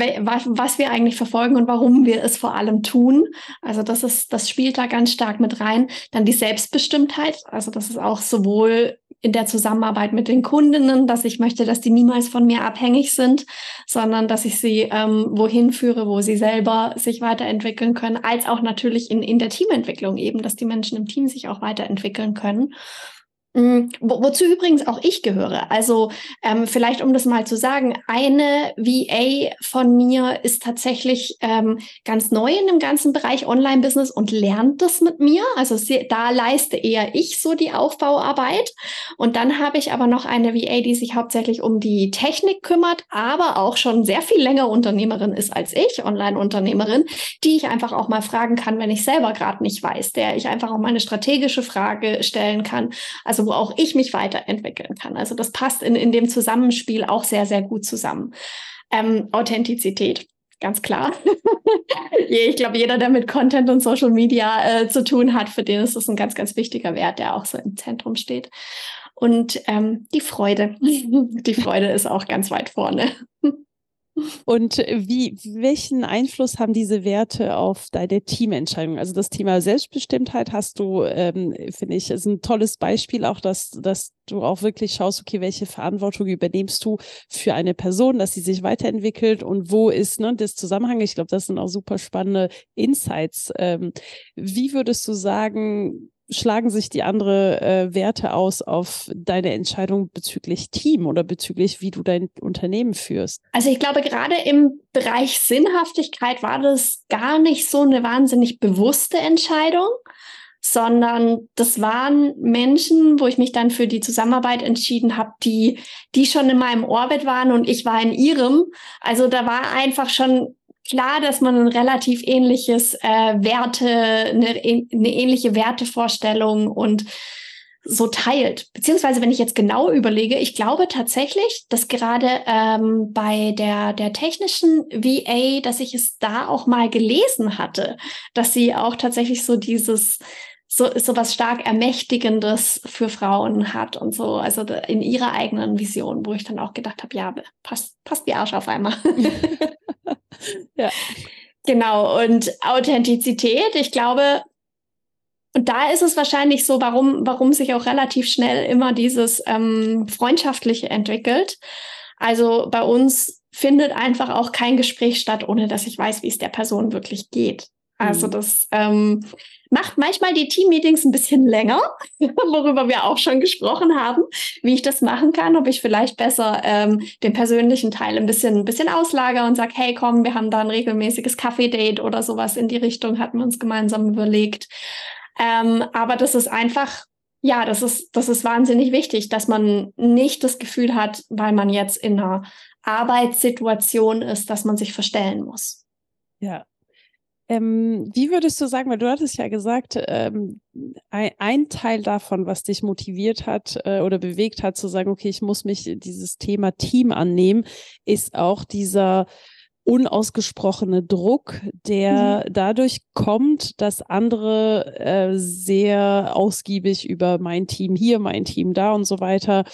was 0.46 0.78
wir 0.78 0.90
eigentlich 0.90 1.16
verfolgen 1.16 1.56
und 1.56 1.66
warum 1.66 2.06
wir 2.06 2.22
es 2.22 2.36
vor 2.36 2.54
allem 2.54 2.82
tun. 2.82 3.26
Also 3.60 3.82
das 3.82 4.04
ist, 4.04 4.32
das 4.32 4.48
spielt 4.48 4.78
da 4.78 4.86
ganz 4.86 5.12
stark 5.12 5.40
mit 5.40 5.60
rein. 5.60 5.88
Dann 6.12 6.24
die 6.24 6.32
Selbstbestimmtheit. 6.32 7.36
Also 7.50 7.72
das 7.72 7.90
ist 7.90 7.98
auch 7.98 8.20
sowohl 8.20 8.96
in 9.22 9.32
der 9.32 9.46
Zusammenarbeit 9.46 10.12
mit 10.12 10.28
den 10.28 10.42
Kundinnen, 10.42 11.08
dass 11.08 11.24
ich 11.24 11.40
möchte, 11.40 11.64
dass 11.64 11.80
die 11.80 11.90
niemals 11.90 12.28
von 12.28 12.46
mir 12.46 12.62
abhängig 12.62 13.12
sind, 13.12 13.44
sondern 13.86 14.28
dass 14.28 14.44
ich 14.44 14.60
sie 14.60 14.82
ähm, 14.92 15.26
wohin 15.30 15.72
führe, 15.72 16.06
wo 16.06 16.20
sie 16.20 16.36
selber 16.36 16.94
sich 16.96 17.20
weiterentwickeln 17.20 17.94
können, 17.94 18.18
als 18.22 18.46
auch 18.46 18.62
natürlich 18.62 19.10
in, 19.10 19.24
in 19.24 19.40
der 19.40 19.48
Teamentwicklung 19.48 20.16
eben, 20.16 20.42
dass 20.42 20.54
die 20.54 20.64
Menschen 20.64 20.96
im 20.96 21.06
Team 21.06 21.26
sich 21.26 21.48
auch 21.48 21.60
weiterentwickeln 21.60 22.34
können. 22.34 22.74
Mm, 23.56 23.88
wo, 24.00 24.22
wozu 24.22 24.44
übrigens 24.44 24.86
auch 24.86 25.00
ich 25.02 25.22
gehöre. 25.22 25.70
Also 25.70 26.10
ähm, 26.42 26.66
vielleicht, 26.66 27.00
um 27.00 27.14
das 27.14 27.24
mal 27.24 27.46
zu 27.46 27.56
sagen, 27.56 27.98
eine 28.06 28.74
VA 28.76 29.54
von 29.62 29.96
mir 29.96 30.40
ist 30.42 30.62
tatsächlich 30.62 31.38
ähm, 31.40 31.78
ganz 32.04 32.30
neu 32.30 32.52
in 32.52 32.66
dem 32.66 32.78
ganzen 32.78 33.14
Bereich 33.14 33.46
Online-Business 33.46 34.10
und 34.10 34.30
lernt 34.30 34.82
das 34.82 35.00
mit 35.00 35.20
mir. 35.20 35.42
Also 35.56 35.78
sie, 35.78 36.06
da 36.06 36.28
leiste 36.28 36.76
eher 36.76 37.14
ich 37.14 37.40
so 37.40 37.54
die 37.54 37.72
Aufbauarbeit. 37.72 38.74
Und 39.16 39.36
dann 39.36 39.58
habe 39.58 39.78
ich 39.78 39.90
aber 39.90 40.06
noch 40.06 40.26
eine 40.26 40.52
VA, 40.52 40.82
die 40.82 40.94
sich 40.94 41.14
hauptsächlich 41.14 41.62
um 41.62 41.80
die 41.80 42.10
Technik 42.10 42.62
kümmert, 42.62 43.04
aber 43.08 43.56
auch 43.56 43.78
schon 43.78 44.04
sehr 44.04 44.20
viel 44.20 44.42
länger 44.42 44.68
Unternehmerin 44.68 45.32
ist 45.32 45.56
als 45.56 45.72
ich, 45.72 46.04
Online-Unternehmerin, 46.04 47.06
die 47.42 47.56
ich 47.56 47.68
einfach 47.68 47.94
auch 47.94 48.08
mal 48.08 48.20
fragen 48.20 48.56
kann, 48.56 48.78
wenn 48.78 48.90
ich 48.90 49.02
selber 49.02 49.32
gerade 49.32 49.62
nicht 49.62 49.82
weiß, 49.82 50.12
der 50.12 50.36
ich 50.36 50.46
einfach 50.46 50.70
auch 50.70 50.78
mal 50.78 50.88
eine 50.88 51.00
strategische 51.00 51.62
Frage 51.62 52.22
stellen 52.22 52.62
kann. 52.62 52.90
Also 53.24 53.45
wo 53.46 53.52
auch 53.52 53.72
ich 53.76 53.94
mich 53.94 54.12
weiterentwickeln 54.12 54.94
kann. 54.94 55.16
Also 55.16 55.34
das 55.34 55.52
passt 55.52 55.82
in, 55.82 55.96
in 55.96 56.12
dem 56.12 56.28
Zusammenspiel 56.28 57.04
auch 57.04 57.24
sehr, 57.24 57.46
sehr 57.46 57.62
gut 57.62 57.84
zusammen. 57.84 58.34
Ähm, 58.90 59.28
Authentizität, 59.32 60.26
ganz 60.60 60.82
klar. 60.82 61.12
ich 62.28 62.56
glaube, 62.56 62.78
jeder, 62.78 62.98
der 62.98 63.08
mit 63.08 63.28
Content 63.28 63.70
und 63.70 63.80
Social 63.80 64.10
Media 64.10 64.80
äh, 64.80 64.88
zu 64.88 65.04
tun 65.04 65.34
hat, 65.34 65.48
für 65.48 65.62
den 65.62 65.80
ist 65.80 65.96
das 65.96 66.08
ein 66.08 66.16
ganz, 66.16 66.34
ganz 66.34 66.56
wichtiger 66.56 66.94
Wert, 66.94 67.18
der 67.18 67.34
auch 67.34 67.44
so 67.44 67.58
im 67.58 67.76
Zentrum 67.76 68.16
steht. 68.16 68.50
Und 69.14 69.62
ähm, 69.66 70.06
die 70.12 70.20
Freude. 70.20 70.74
die 70.80 71.54
Freude 71.54 71.90
ist 71.90 72.06
auch 72.06 72.26
ganz 72.26 72.50
weit 72.50 72.68
vorne. 72.68 73.10
Und 74.46 74.78
wie, 74.78 75.38
welchen 75.44 76.02
Einfluss 76.02 76.58
haben 76.58 76.72
diese 76.72 77.04
Werte 77.04 77.56
auf 77.56 77.88
deine 77.92 78.22
Teamentscheidung? 78.22 78.98
Also 78.98 79.12
das 79.12 79.28
Thema 79.28 79.60
Selbstbestimmtheit 79.60 80.52
hast 80.52 80.78
du, 80.78 81.04
ähm, 81.04 81.54
finde 81.70 81.96
ich, 81.96 82.10
ist 82.10 82.24
ein 82.24 82.40
tolles 82.40 82.78
Beispiel 82.78 83.26
auch, 83.26 83.40
dass, 83.40 83.70
dass 83.70 84.12
du 84.26 84.42
auch 84.42 84.62
wirklich 84.62 84.94
schaust, 84.94 85.20
okay, 85.20 85.40
welche 85.40 85.66
Verantwortung 85.66 86.26
übernimmst 86.28 86.84
du 86.84 86.96
für 87.28 87.54
eine 87.54 87.74
Person, 87.74 88.18
dass 88.18 88.32
sie 88.32 88.40
sich 88.40 88.62
weiterentwickelt 88.62 89.42
und 89.42 89.70
wo 89.70 89.90
ist 89.90 90.18
ne, 90.18 90.34
das 90.34 90.54
Zusammenhang? 90.54 91.00
Ich 91.02 91.14
glaube, 91.14 91.28
das 91.28 91.46
sind 91.46 91.58
auch 91.58 91.68
super 91.68 91.98
spannende 91.98 92.48
Insights. 92.74 93.52
Ähm, 93.58 93.92
wie 94.34 94.72
würdest 94.72 95.06
du 95.06 95.12
sagen, 95.12 96.10
schlagen 96.30 96.70
sich 96.70 96.88
die 96.88 97.02
andere 97.02 97.60
äh, 97.60 97.94
Werte 97.94 98.34
aus 98.34 98.62
auf 98.62 99.10
deine 99.14 99.52
Entscheidung 99.52 100.10
bezüglich 100.12 100.70
Team 100.70 101.06
oder 101.06 101.22
bezüglich, 101.22 101.80
wie 101.80 101.90
du 101.90 102.02
dein 102.02 102.30
Unternehmen 102.40 102.94
führst? 102.94 103.42
Also 103.52 103.70
ich 103.70 103.78
glaube, 103.78 104.02
gerade 104.02 104.34
im 104.44 104.80
Bereich 104.92 105.38
Sinnhaftigkeit 105.38 106.42
war 106.42 106.60
das 106.60 107.04
gar 107.08 107.38
nicht 107.38 107.68
so 107.70 107.82
eine 107.82 108.02
wahnsinnig 108.02 108.58
bewusste 108.58 109.18
Entscheidung, 109.18 109.88
sondern 110.60 111.48
das 111.54 111.80
waren 111.80 112.34
Menschen, 112.38 113.20
wo 113.20 113.26
ich 113.26 113.38
mich 113.38 113.52
dann 113.52 113.70
für 113.70 113.86
die 113.86 114.00
Zusammenarbeit 114.00 114.62
entschieden 114.62 115.16
habe, 115.16 115.32
die, 115.44 115.78
die 116.14 116.26
schon 116.26 116.50
in 116.50 116.58
meinem 116.58 116.84
Orbit 116.84 117.24
waren 117.24 117.52
und 117.52 117.68
ich 117.68 117.84
war 117.84 118.02
in 118.02 118.12
ihrem. 118.12 118.64
Also 119.00 119.28
da 119.28 119.46
war 119.46 119.70
einfach 119.72 120.10
schon 120.10 120.56
klar, 120.88 121.20
dass 121.20 121.40
man 121.40 121.56
ein 121.56 121.68
relativ 121.68 122.22
ähnliches 122.24 122.94
äh, 122.94 122.98
Werte, 123.02 123.88
eine, 123.88 124.48
eine 124.48 125.12
ähnliche 125.12 125.54
Wertevorstellung 125.54 126.68
und 126.68 127.04
so 127.88 128.08
teilt. 128.08 128.72
Beziehungsweise, 128.72 129.22
wenn 129.22 129.30
ich 129.30 129.38
jetzt 129.38 129.54
genau 129.54 129.90
überlege, 129.90 130.36
ich 130.38 130.56
glaube 130.56 130.88
tatsächlich, 130.88 131.66
dass 131.68 131.88
gerade 131.88 132.28
ähm, 132.46 133.12
bei 133.12 133.52
der, 133.56 133.92
der 133.92 134.12
technischen 134.12 134.80
VA, 134.90 135.60
dass 135.60 135.80
ich 135.80 135.94
es 135.94 136.18
da 136.18 136.48
auch 136.48 136.66
mal 136.66 136.90
gelesen 136.90 137.58
hatte, 137.58 137.96
dass 138.34 138.52
sie 138.52 138.74
auch 138.74 138.96
tatsächlich 138.96 139.44
so 139.44 139.56
dieses 139.56 140.18
so, 140.68 140.90
so 140.98 141.16
was 141.16 141.32
stark 141.32 141.64
Ermächtigendes 141.66 142.80
für 142.84 143.08
Frauen 143.08 143.72
hat 143.72 143.96
und 143.96 144.14
so, 144.14 144.36
also 144.36 144.62
in 144.62 145.00
ihrer 145.00 145.32
eigenen 145.32 145.78
Vision, 145.78 146.26
wo 146.26 146.32
ich 146.32 146.44
dann 146.44 146.58
auch 146.58 146.74
gedacht 146.74 147.02
habe, 147.02 147.16
ja, 147.16 147.34
passt, 147.62 147.96
passt 148.04 148.26
die 148.26 148.34
Arsch 148.34 148.52
auf 148.52 148.68
einmal. 148.68 148.94
ja. 150.76 150.90
Genau, 151.64 152.22
und 152.22 152.52
Authentizität, 152.62 153.74
ich 153.74 153.90
glaube, 153.90 154.42
und 155.56 155.68
da 155.70 155.90
ist 155.90 156.02
es 156.02 156.16
wahrscheinlich 156.16 156.66
so, 156.66 156.82
warum, 156.82 157.26
warum 157.26 157.54
sich 157.54 157.72
auch 157.72 157.86
relativ 157.86 158.28
schnell 158.28 158.70
immer 158.70 158.92
dieses 158.92 159.42
ähm, 159.46 160.06
Freundschaftliche 160.06 160.90
entwickelt. 160.90 161.58
Also 162.18 162.68
bei 162.70 162.82
uns 162.82 163.42
findet 163.52 163.92
einfach 163.92 164.28
auch 164.28 164.52
kein 164.52 164.76
Gespräch 164.76 165.18
statt, 165.18 165.48
ohne 165.48 165.66
dass 165.66 165.86
ich 165.86 165.96
weiß, 165.96 166.22
wie 166.22 166.28
es 166.28 166.36
der 166.36 166.50
Person 166.50 166.92
wirklich 166.92 167.30
geht. 167.30 167.68
Also 167.98 168.26
mhm. 168.26 168.30
das 168.32 168.66
ähm, 168.72 169.24
macht 169.70 169.96
manchmal 169.96 170.34
die 170.34 170.48
Team-Meetings 170.48 171.04
ein 171.04 171.12
bisschen 171.12 171.46
länger, 171.46 171.80
worüber 172.18 172.88
wir 172.88 173.04
auch 173.04 173.18
schon 173.18 173.40
gesprochen 173.40 173.98
haben, 173.98 174.22
wie 174.62 174.74
ich 174.74 174.82
das 174.82 175.00
machen 175.00 175.32
kann, 175.32 175.56
ob 175.56 175.66
ich 175.66 175.80
vielleicht 175.80 176.16
besser 176.16 176.60
ähm, 176.64 177.00
den 177.22 177.32
persönlichen 177.32 177.90
Teil 177.90 178.16
ein 178.16 178.26
bisschen, 178.26 178.56
ein 178.56 178.64
bisschen 178.64 178.88
auslager 178.88 179.46
und 179.46 179.56
sage, 179.56 179.72
hey, 179.74 179.94
komm, 179.94 180.24
wir 180.24 180.34
haben 180.34 180.50
da 180.50 180.60
ein 180.60 180.70
regelmäßiges 180.70 181.36
Kaffee-Date 181.36 182.00
oder 182.00 182.22
sowas 182.22 182.56
in 182.56 182.68
die 182.68 182.76
Richtung, 182.76 183.18
hatten 183.18 183.38
wir 183.38 183.44
uns 183.44 183.58
gemeinsam 183.58 184.08
überlegt. 184.08 184.68
Ähm, 185.38 185.84
aber 185.92 186.16
das 186.16 186.34
ist 186.34 186.48
einfach, 186.48 187.04
ja, 187.40 187.64
das 187.64 187.82
ist, 187.82 188.14
das 188.14 188.28
ist 188.28 188.44
wahnsinnig 188.44 188.92
wichtig, 188.92 189.30
dass 189.30 189.48
man 189.48 189.92
nicht 189.96 190.44
das 190.44 190.58
Gefühl 190.58 190.94
hat, 190.94 191.22
weil 191.30 191.52
man 191.52 191.70
jetzt 191.70 191.96
in 191.96 192.20
einer 192.20 192.42
Arbeitssituation 192.82 194.22
ist, 194.22 194.50
dass 194.50 194.64
man 194.64 194.76
sich 194.76 194.92
verstellen 194.92 195.44
muss. 195.44 195.84
Ja, 196.40 196.64
ähm, 197.48 198.10
wie 198.14 198.30
würdest 198.30 198.60
du 198.60 198.66
sagen, 198.66 198.90
weil 198.90 198.98
du 198.98 199.08
hattest 199.08 199.36
ja 199.36 199.48
gesagt, 199.48 199.98
ähm, 200.08 200.60
ein, 201.10 201.30
ein, 201.38 201.68
Teil 201.68 202.02
davon, 202.02 202.46
was 202.46 202.64
dich 202.64 202.82
motiviert 202.82 203.46
hat 203.46 203.78
äh, 203.84 204.00
oder 204.00 204.18
bewegt 204.18 204.62
hat, 204.62 204.76
zu 204.76 204.88
sagen, 204.88 205.10
okay, 205.10 205.28
ich 205.28 205.42
muss 205.42 205.64
mich 205.64 205.84
dieses 205.98 206.38
Thema 206.38 206.72
Team 206.72 207.12
annehmen, 207.12 207.64
ist 208.04 208.34
auch 208.34 208.64
dieser 208.64 209.26
unausgesprochene 209.84 211.04
Druck, 211.04 211.60
der 211.86 212.44
mhm. 212.46 212.52
dadurch 212.52 213.02
kommt, 213.14 213.80
dass 213.80 214.02
andere 214.02 214.98
äh, 214.98 215.38
sehr 215.38 216.32
ausgiebig 216.34 217.08
über 217.08 217.38
mein 217.38 217.68
Team 217.68 217.94
hier, 217.94 218.18
mein 218.18 218.44
Team 218.44 218.74
da 218.74 218.92
und 218.92 219.04
so 219.04 219.20
weiter 219.20 219.64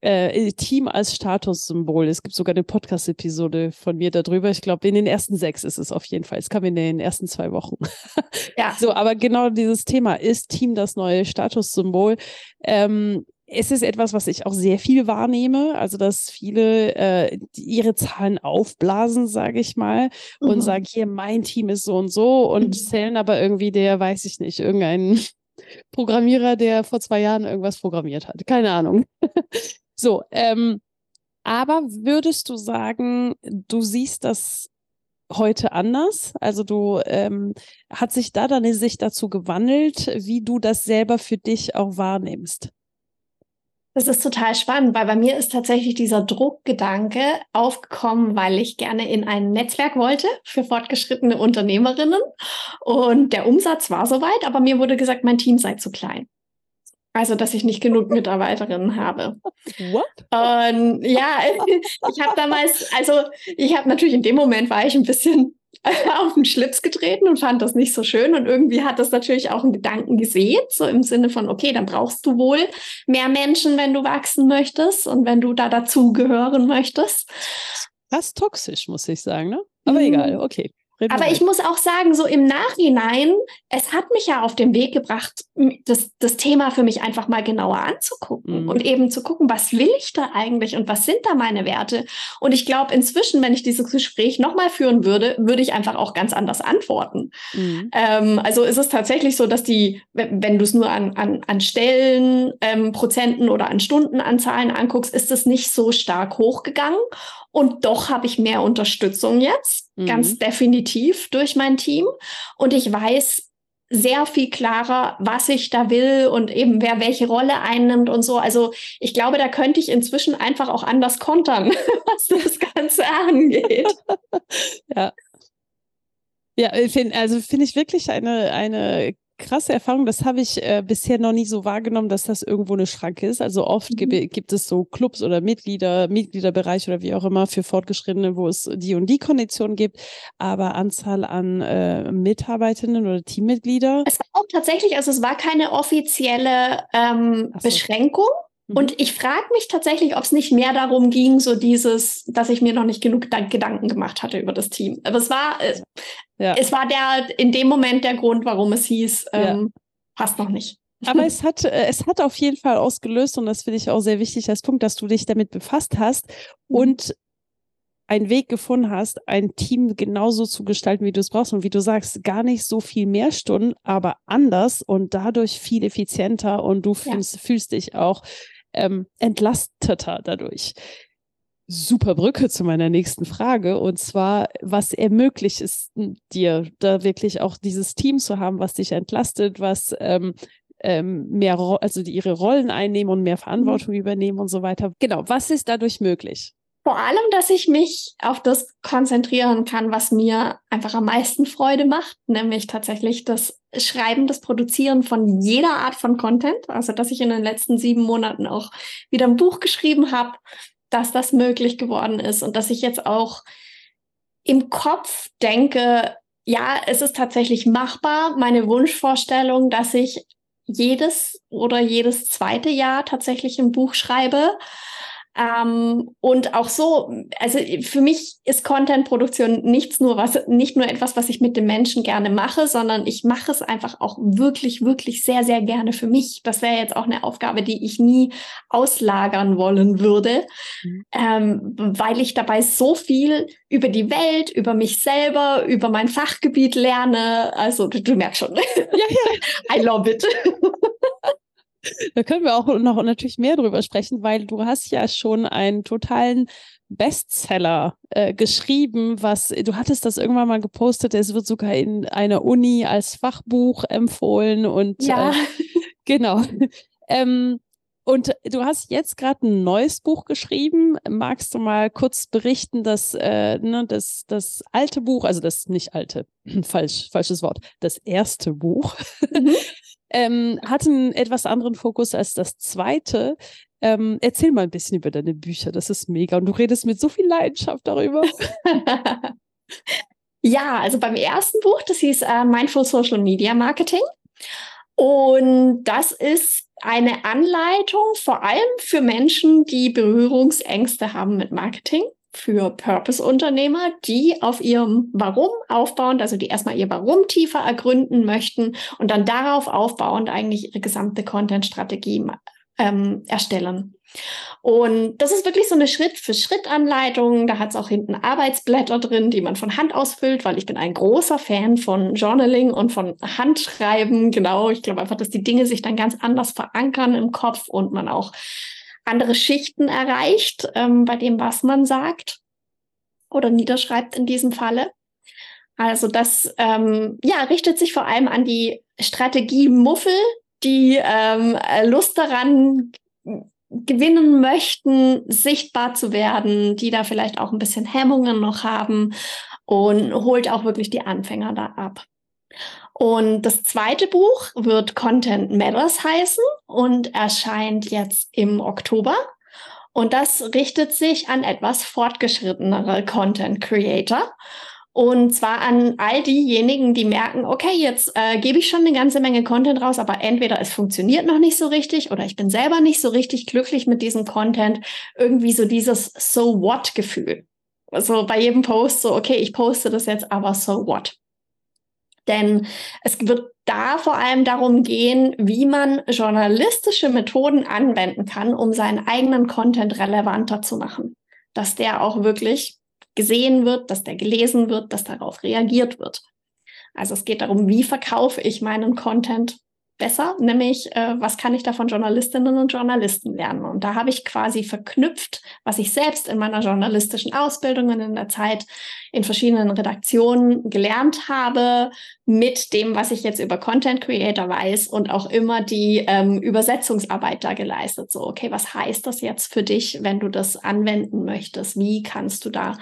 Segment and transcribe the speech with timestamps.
[0.00, 2.08] äh, Team als Statussymbol.
[2.08, 4.50] Es gibt sogar eine Podcast-Episode von mir darüber.
[4.50, 6.38] Ich glaube, in den ersten sechs ist es auf jeden Fall.
[6.38, 7.76] Es kam in den ersten zwei Wochen.
[8.56, 8.76] ja.
[8.78, 12.16] So, aber genau dieses Thema ist Team das neue Statussymbol.
[12.64, 17.94] Ähm, es ist etwas, was ich auch sehr viel wahrnehme, also dass viele äh, ihre
[17.96, 20.60] Zahlen aufblasen, sage ich mal, und mhm.
[20.60, 22.72] sagen, hier, mein Team ist so und so und mhm.
[22.72, 25.18] zählen aber irgendwie der, weiß ich nicht, irgendeinen
[25.92, 28.46] Programmierer, der vor zwei Jahren irgendwas programmiert hat.
[28.46, 29.04] Keine Ahnung.
[30.00, 30.80] So, ähm,
[31.44, 34.70] aber würdest du sagen, du siehst das
[35.30, 36.32] heute anders?
[36.40, 37.52] Also du ähm,
[37.92, 42.70] hat sich da deine Sicht dazu gewandelt, wie du das selber für dich auch wahrnimmst?
[43.92, 47.20] Das ist total spannend, weil bei mir ist tatsächlich dieser Druckgedanke
[47.52, 52.20] aufgekommen, weil ich gerne in ein Netzwerk wollte für fortgeschrittene Unternehmerinnen.
[52.80, 56.28] Und der Umsatz war soweit, aber mir wurde gesagt, mein Team sei zu klein.
[57.12, 59.40] Also, dass ich nicht genug Mitarbeiterinnen habe.
[59.90, 60.04] What?
[60.32, 61.40] Und ja,
[62.08, 63.24] ich habe damals, also
[63.56, 65.56] ich habe natürlich in dem Moment war ich ein bisschen
[66.18, 68.34] auf den Schlips getreten und fand das nicht so schön.
[68.34, 71.86] Und irgendwie hat das natürlich auch einen Gedanken gesehen, so im Sinne von, okay, dann
[71.86, 72.60] brauchst du wohl
[73.06, 77.28] mehr Menschen, wenn du wachsen möchtest und wenn du da dazugehören möchtest.
[78.10, 79.60] Das ist toxisch, muss ich sagen, ne?
[79.84, 80.06] Aber mhm.
[80.06, 80.70] egal, okay.
[81.00, 83.32] Reden Aber ich muss auch sagen, so im Nachhinein,
[83.68, 85.44] es hat mich ja auf den Weg gebracht,
[85.84, 88.68] das, das Thema für mich einfach mal genauer anzugucken mhm.
[88.68, 92.04] und eben zu gucken, was will ich da eigentlich und was sind da meine Werte?
[92.40, 96.12] Und ich glaube, inzwischen, wenn ich dieses Gespräch nochmal führen würde, würde ich einfach auch
[96.12, 97.30] ganz anders antworten.
[97.54, 97.90] Mhm.
[97.92, 101.60] Ähm, also ist es tatsächlich so, dass die, wenn du es nur an, an, an
[101.60, 107.00] Stellen, ähm, Prozenten oder an Stundenanzahlen anguckst, ist es nicht so stark hochgegangen.
[107.52, 110.06] Und doch habe ich mehr Unterstützung jetzt, mhm.
[110.06, 112.06] ganz definitiv durch mein Team.
[112.56, 113.50] Und ich weiß
[113.92, 118.38] sehr viel klarer, was ich da will und eben wer welche Rolle einnimmt und so.
[118.38, 121.70] Also ich glaube, da könnte ich inzwischen einfach auch anders kontern,
[122.06, 123.92] was das Ganze angeht.
[124.96, 125.12] ja.
[126.56, 130.06] Ja, find, also finde ich wirklich eine, eine krasse Erfahrung.
[130.06, 133.42] Das habe ich äh, bisher noch nie so wahrgenommen, dass das irgendwo eine Schranke ist.
[133.42, 133.96] Also oft mhm.
[133.96, 138.46] gibt, gibt es so Clubs oder Mitglieder, Mitgliederbereich oder wie auch immer für Fortgeschrittene, wo
[138.46, 139.98] es die und die Konditionen gibt.
[140.38, 144.04] Aber Anzahl an äh, Mitarbeiterinnen oder Teammitglieder.
[144.06, 147.68] Es war auch tatsächlich, also es war keine offizielle ähm, so.
[147.68, 148.28] Beschränkung.
[148.70, 148.76] Mhm.
[148.76, 152.62] Und ich frage mich tatsächlich, ob es nicht mehr darum ging, so dieses, dass ich
[152.62, 155.00] mir noch nicht genug Gedanken gemacht hatte über das Team.
[155.04, 155.80] Aber es war, äh,
[156.38, 156.54] ja.
[156.56, 159.82] es war der in dem Moment der Grund, warum es hieß, ähm, ja.
[160.14, 160.78] passt noch nicht.
[161.06, 164.00] Aber es hat, äh, es hat auf jeden Fall ausgelöst, und das finde ich auch
[164.00, 166.28] sehr wichtig als Punkt, dass du dich damit befasst hast
[166.68, 166.76] mhm.
[166.76, 167.14] und
[168.06, 171.52] einen Weg gefunden hast, ein Team genauso zu gestalten, wie du es brauchst.
[171.52, 175.84] Und wie du sagst, gar nicht so viel mehr Stunden, aber anders und dadurch viel
[175.84, 177.40] effizienter und du fühlst, ja.
[177.40, 178.24] fühlst dich auch
[178.72, 180.74] ähm, entlasteter dadurch.
[181.66, 185.90] Super Brücke zu meiner nächsten Frage und zwar, was ermöglicht es
[186.32, 190.34] dir, da wirklich auch dieses Team zu haben, was dich entlastet, was ähm,
[190.82, 193.40] ähm, mehr, also die ihre Rollen einnehmen und mehr mhm.
[193.40, 194.92] Verantwortung übernehmen und so weiter.
[194.98, 196.54] Genau, was ist dadurch möglich?
[196.90, 201.84] Vor allem, dass ich mich auf das konzentrieren kann, was mir einfach am meisten Freude
[201.84, 206.68] macht, nämlich tatsächlich das Schreiben, das Produzieren von jeder Art von Content.
[206.68, 208.72] Also, dass ich in den letzten sieben Monaten auch
[209.08, 210.36] wieder ein Buch geschrieben habe,
[210.88, 213.44] dass das möglich geworden ist und dass ich jetzt auch
[214.42, 218.36] im Kopf denke, ja, es ist tatsächlich machbar.
[218.36, 220.26] Meine Wunschvorstellung, dass ich
[220.66, 224.58] jedes oder jedes zweite Jahr tatsächlich ein Buch schreibe
[225.36, 231.16] ähm, und auch so, also für mich ist Content-Produktion nichts nur was, nicht nur etwas,
[231.16, 235.22] was ich mit den Menschen gerne mache, sondern ich mache es einfach auch wirklich, wirklich
[235.22, 236.40] sehr, sehr gerne für mich.
[236.42, 238.32] Das wäre jetzt auch eine Aufgabe, die ich nie
[238.68, 240.46] auslagern wollen würde,
[240.82, 241.04] mhm.
[241.12, 246.74] ähm, weil ich dabei so viel über die Welt, über mich selber, über mein Fachgebiet
[246.74, 247.56] lerne.
[247.56, 248.56] Also du, du merkst schon.
[249.72, 250.26] I love it.
[252.14, 255.84] Da können wir auch noch natürlich mehr drüber sprechen, weil du hast ja schon einen
[255.84, 256.48] totalen
[256.88, 262.44] Bestseller äh, geschrieben, was du hattest das irgendwann mal gepostet, es wird sogar in einer
[262.44, 265.30] Uni als Fachbuch empfohlen und ja.
[265.30, 265.34] äh,
[266.04, 266.42] genau.
[267.08, 267.60] ähm,
[268.04, 270.96] und du hast jetzt gerade ein neues Buch geschrieben.
[271.08, 275.94] Magst du mal kurz berichten, dass äh, ne, das, das alte Buch, also das nicht
[275.94, 276.26] alte,
[276.62, 278.96] falsch, falsches Wort, das erste Buch,
[279.32, 279.54] mhm
[280.10, 283.36] ähm, hat einen etwas anderen Fokus als das zweite.
[283.80, 286.36] Ähm, erzähl mal ein bisschen über deine Bücher, das ist mega.
[286.36, 288.22] Und du redest mit so viel Leidenschaft darüber.
[290.42, 294.02] ja, also beim ersten Buch, das hieß äh, Mindful Social Media Marketing.
[294.96, 302.70] Und das ist eine Anleitung vor allem für Menschen, die Berührungsängste haben mit Marketing für
[302.70, 309.10] Purpose-Unternehmer, die auf ihrem Warum aufbauend, also die erstmal ihr Warum tiefer ergründen möchten und
[309.10, 312.24] dann darauf aufbauend eigentlich ihre gesamte Content-Strategie
[312.78, 313.94] ähm, erstellen.
[314.62, 317.46] Und das ist wirklich so eine Schritt-für-Schritt-Anleitung.
[317.46, 320.76] Da hat es auch hinten Arbeitsblätter drin, die man von Hand ausfüllt, weil ich bin
[320.76, 324.30] ein großer Fan von Journaling und von Handschreiben.
[324.30, 327.92] Genau, ich glaube einfach, dass die Dinge sich dann ganz anders verankern im Kopf und
[327.92, 328.32] man auch
[329.04, 332.38] andere Schichten erreicht ähm, bei dem, was man sagt
[333.30, 334.90] oder niederschreibt in diesem Falle.
[335.76, 340.12] Also das ähm, ja, richtet sich vor allem an die Strategie-Muffel,
[340.62, 342.92] die ähm, Lust daran
[343.70, 349.14] gewinnen möchten, sichtbar zu werden, die da vielleicht auch ein bisschen Hemmungen noch haben
[349.64, 352.04] und holt auch wirklich die Anfänger da ab.
[353.02, 359.14] Und das zweite Buch wird Content Matters heißen und erscheint jetzt im Oktober.
[359.94, 364.30] Und das richtet sich an etwas fortgeschrittenere Content Creator.
[364.92, 369.20] Und zwar an all diejenigen, die merken, okay, jetzt äh, gebe ich schon eine ganze
[369.20, 372.82] Menge Content raus, aber entweder es funktioniert noch nicht so richtig oder ich bin selber
[372.82, 374.84] nicht so richtig glücklich mit diesem Content.
[375.16, 377.46] Irgendwie so dieses So what Gefühl.
[377.90, 381.16] Also bei jedem Post so, okay, ich poste das jetzt, aber so what?
[382.30, 382.68] Denn
[383.02, 389.06] es wird da vor allem darum gehen, wie man journalistische Methoden anwenden kann, um seinen
[389.08, 391.16] eigenen Content relevanter zu machen.
[391.54, 392.78] Dass der auch wirklich
[393.16, 396.22] gesehen wird, dass der gelesen wird, dass darauf reagiert wird.
[396.94, 399.58] Also es geht darum, wie verkaufe ich meinen Content
[400.00, 403.64] besser, nämlich äh, was kann ich da von Journalistinnen und Journalisten lernen.
[403.64, 408.16] Und da habe ich quasi verknüpft, was ich selbst in meiner journalistischen Ausbildung und in
[408.16, 408.66] der Zeit
[409.12, 411.92] in verschiedenen Redaktionen gelernt habe,
[412.26, 417.44] mit dem, was ich jetzt über Content Creator weiß und auch immer die ähm, Übersetzungsarbeit
[417.44, 418.10] da geleistet.
[418.10, 421.78] So, okay, was heißt das jetzt für dich, wenn du das anwenden möchtest?
[421.78, 422.76] Wie kannst du da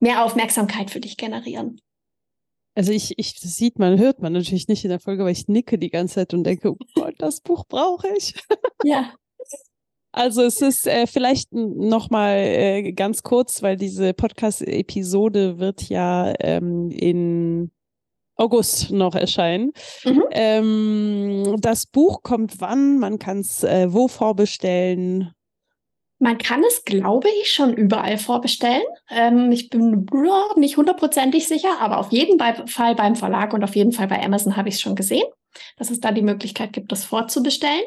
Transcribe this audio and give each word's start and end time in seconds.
mehr 0.00 0.24
Aufmerksamkeit 0.24 0.90
für 0.90 1.00
dich 1.00 1.16
generieren? 1.16 1.80
Also 2.78 2.92
ich, 2.92 3.18
ich, 3.18 3.40
das 3.40 3.56
sieht 3.56 3.80
man, 3.80 3.98
hört 3.98 4.22
man 4.22 4.32
natürlich 4.32 4.68
nicht 4.68 4.84
in 4.84 4.90
der 4.90 5.00
Folge, 5.00 5.24
aber 5.24 5.32
ich 5.32 5.48
nicke 5.48 5.78
die 5.78 5.90
ganze 5.90 6.14
Zeit 6.14 6.32
und 6.32 6.44
denke, 6.44 6.70
oh 6.70 6.76
Gott, 6.94 7.16
das 7.18 7.40
Buch 7.40 7.64
brauche 7.68 8.06
ich. 8.16 8.34
Ja. 8.84 9.12
Also 10.12 10.42
es 10.42 10.62
ist 10.62 10.86
äh, 10.86 11.08
vielleicht 11.08 11.52
noch 11.52 12.10
mal 12.10 12.36
äh, 12.36 12.92
ganz 12.92 13.24
kurz, 13.24 13.60
weil 13.60 13.76
diese 13.76 14.14
Podcast-Episode 14.14 15.58
wird 15.58 15.88
ja 15.88 16.32
ähm, 16.38 16.92
in 16.92 17.72
August 18.36 18.92
noch 18.92 19.16
erscheinen. 19.16 19.72
Mhm. 20.04 20.22
Ähm, 20.30 21.56
das 21.58 21.86
Buch 21.86 22.22
kommt 22.22 22.60
wann? 22.60 23.00
Man 23.00 23.18
kann 23.18 23.40
es 23.40 23.64
äh, 23.64 23.92
wo 23.92 24.06
vorbestellen? 24.06 25.32
Man 26.18 26.38
kann 26.38 26.64
es, 26.64 26.84
glaube 26.84 27.28
ich, 27.42 27.52
schon 27.52 27.74
überall 27.74 28.18
vorbestellen. 28.18 28.82
Ähm, 29.10 29.52
ich 29.52 29.70
bin 29.70 30.06
nicht 30.56 30.76
hundertprozentig 30.76 31.46
sicher, 31.46 31.80
aber 31.80 31.98
auf 31.98 32.10
jeden 32.10 32.38
Fall 32.68 32.94
beim 32.94 33.14
Verlag 33.14 33.52
und 33.52 33.62
auf 33.62 33.76
jeden 33.76 33.92
Fall 33.92 34.08
bei 34.08 34.22
Amazon 34.22 34.56
habe 34.56 34.68
ich 34.68 34.76
es 34.76 34.80
schon 34.80 34.96
gesehen, 34.96 35.26
dass 35.76 35.90
es 35.90 36.00
da 36.00 36.10
die 36.10 36.22
Möglichkeit 36.22 36.72
gibt, 36.72 36.90
das 36.90 37.04
vorzubestellen. 37.04 37.84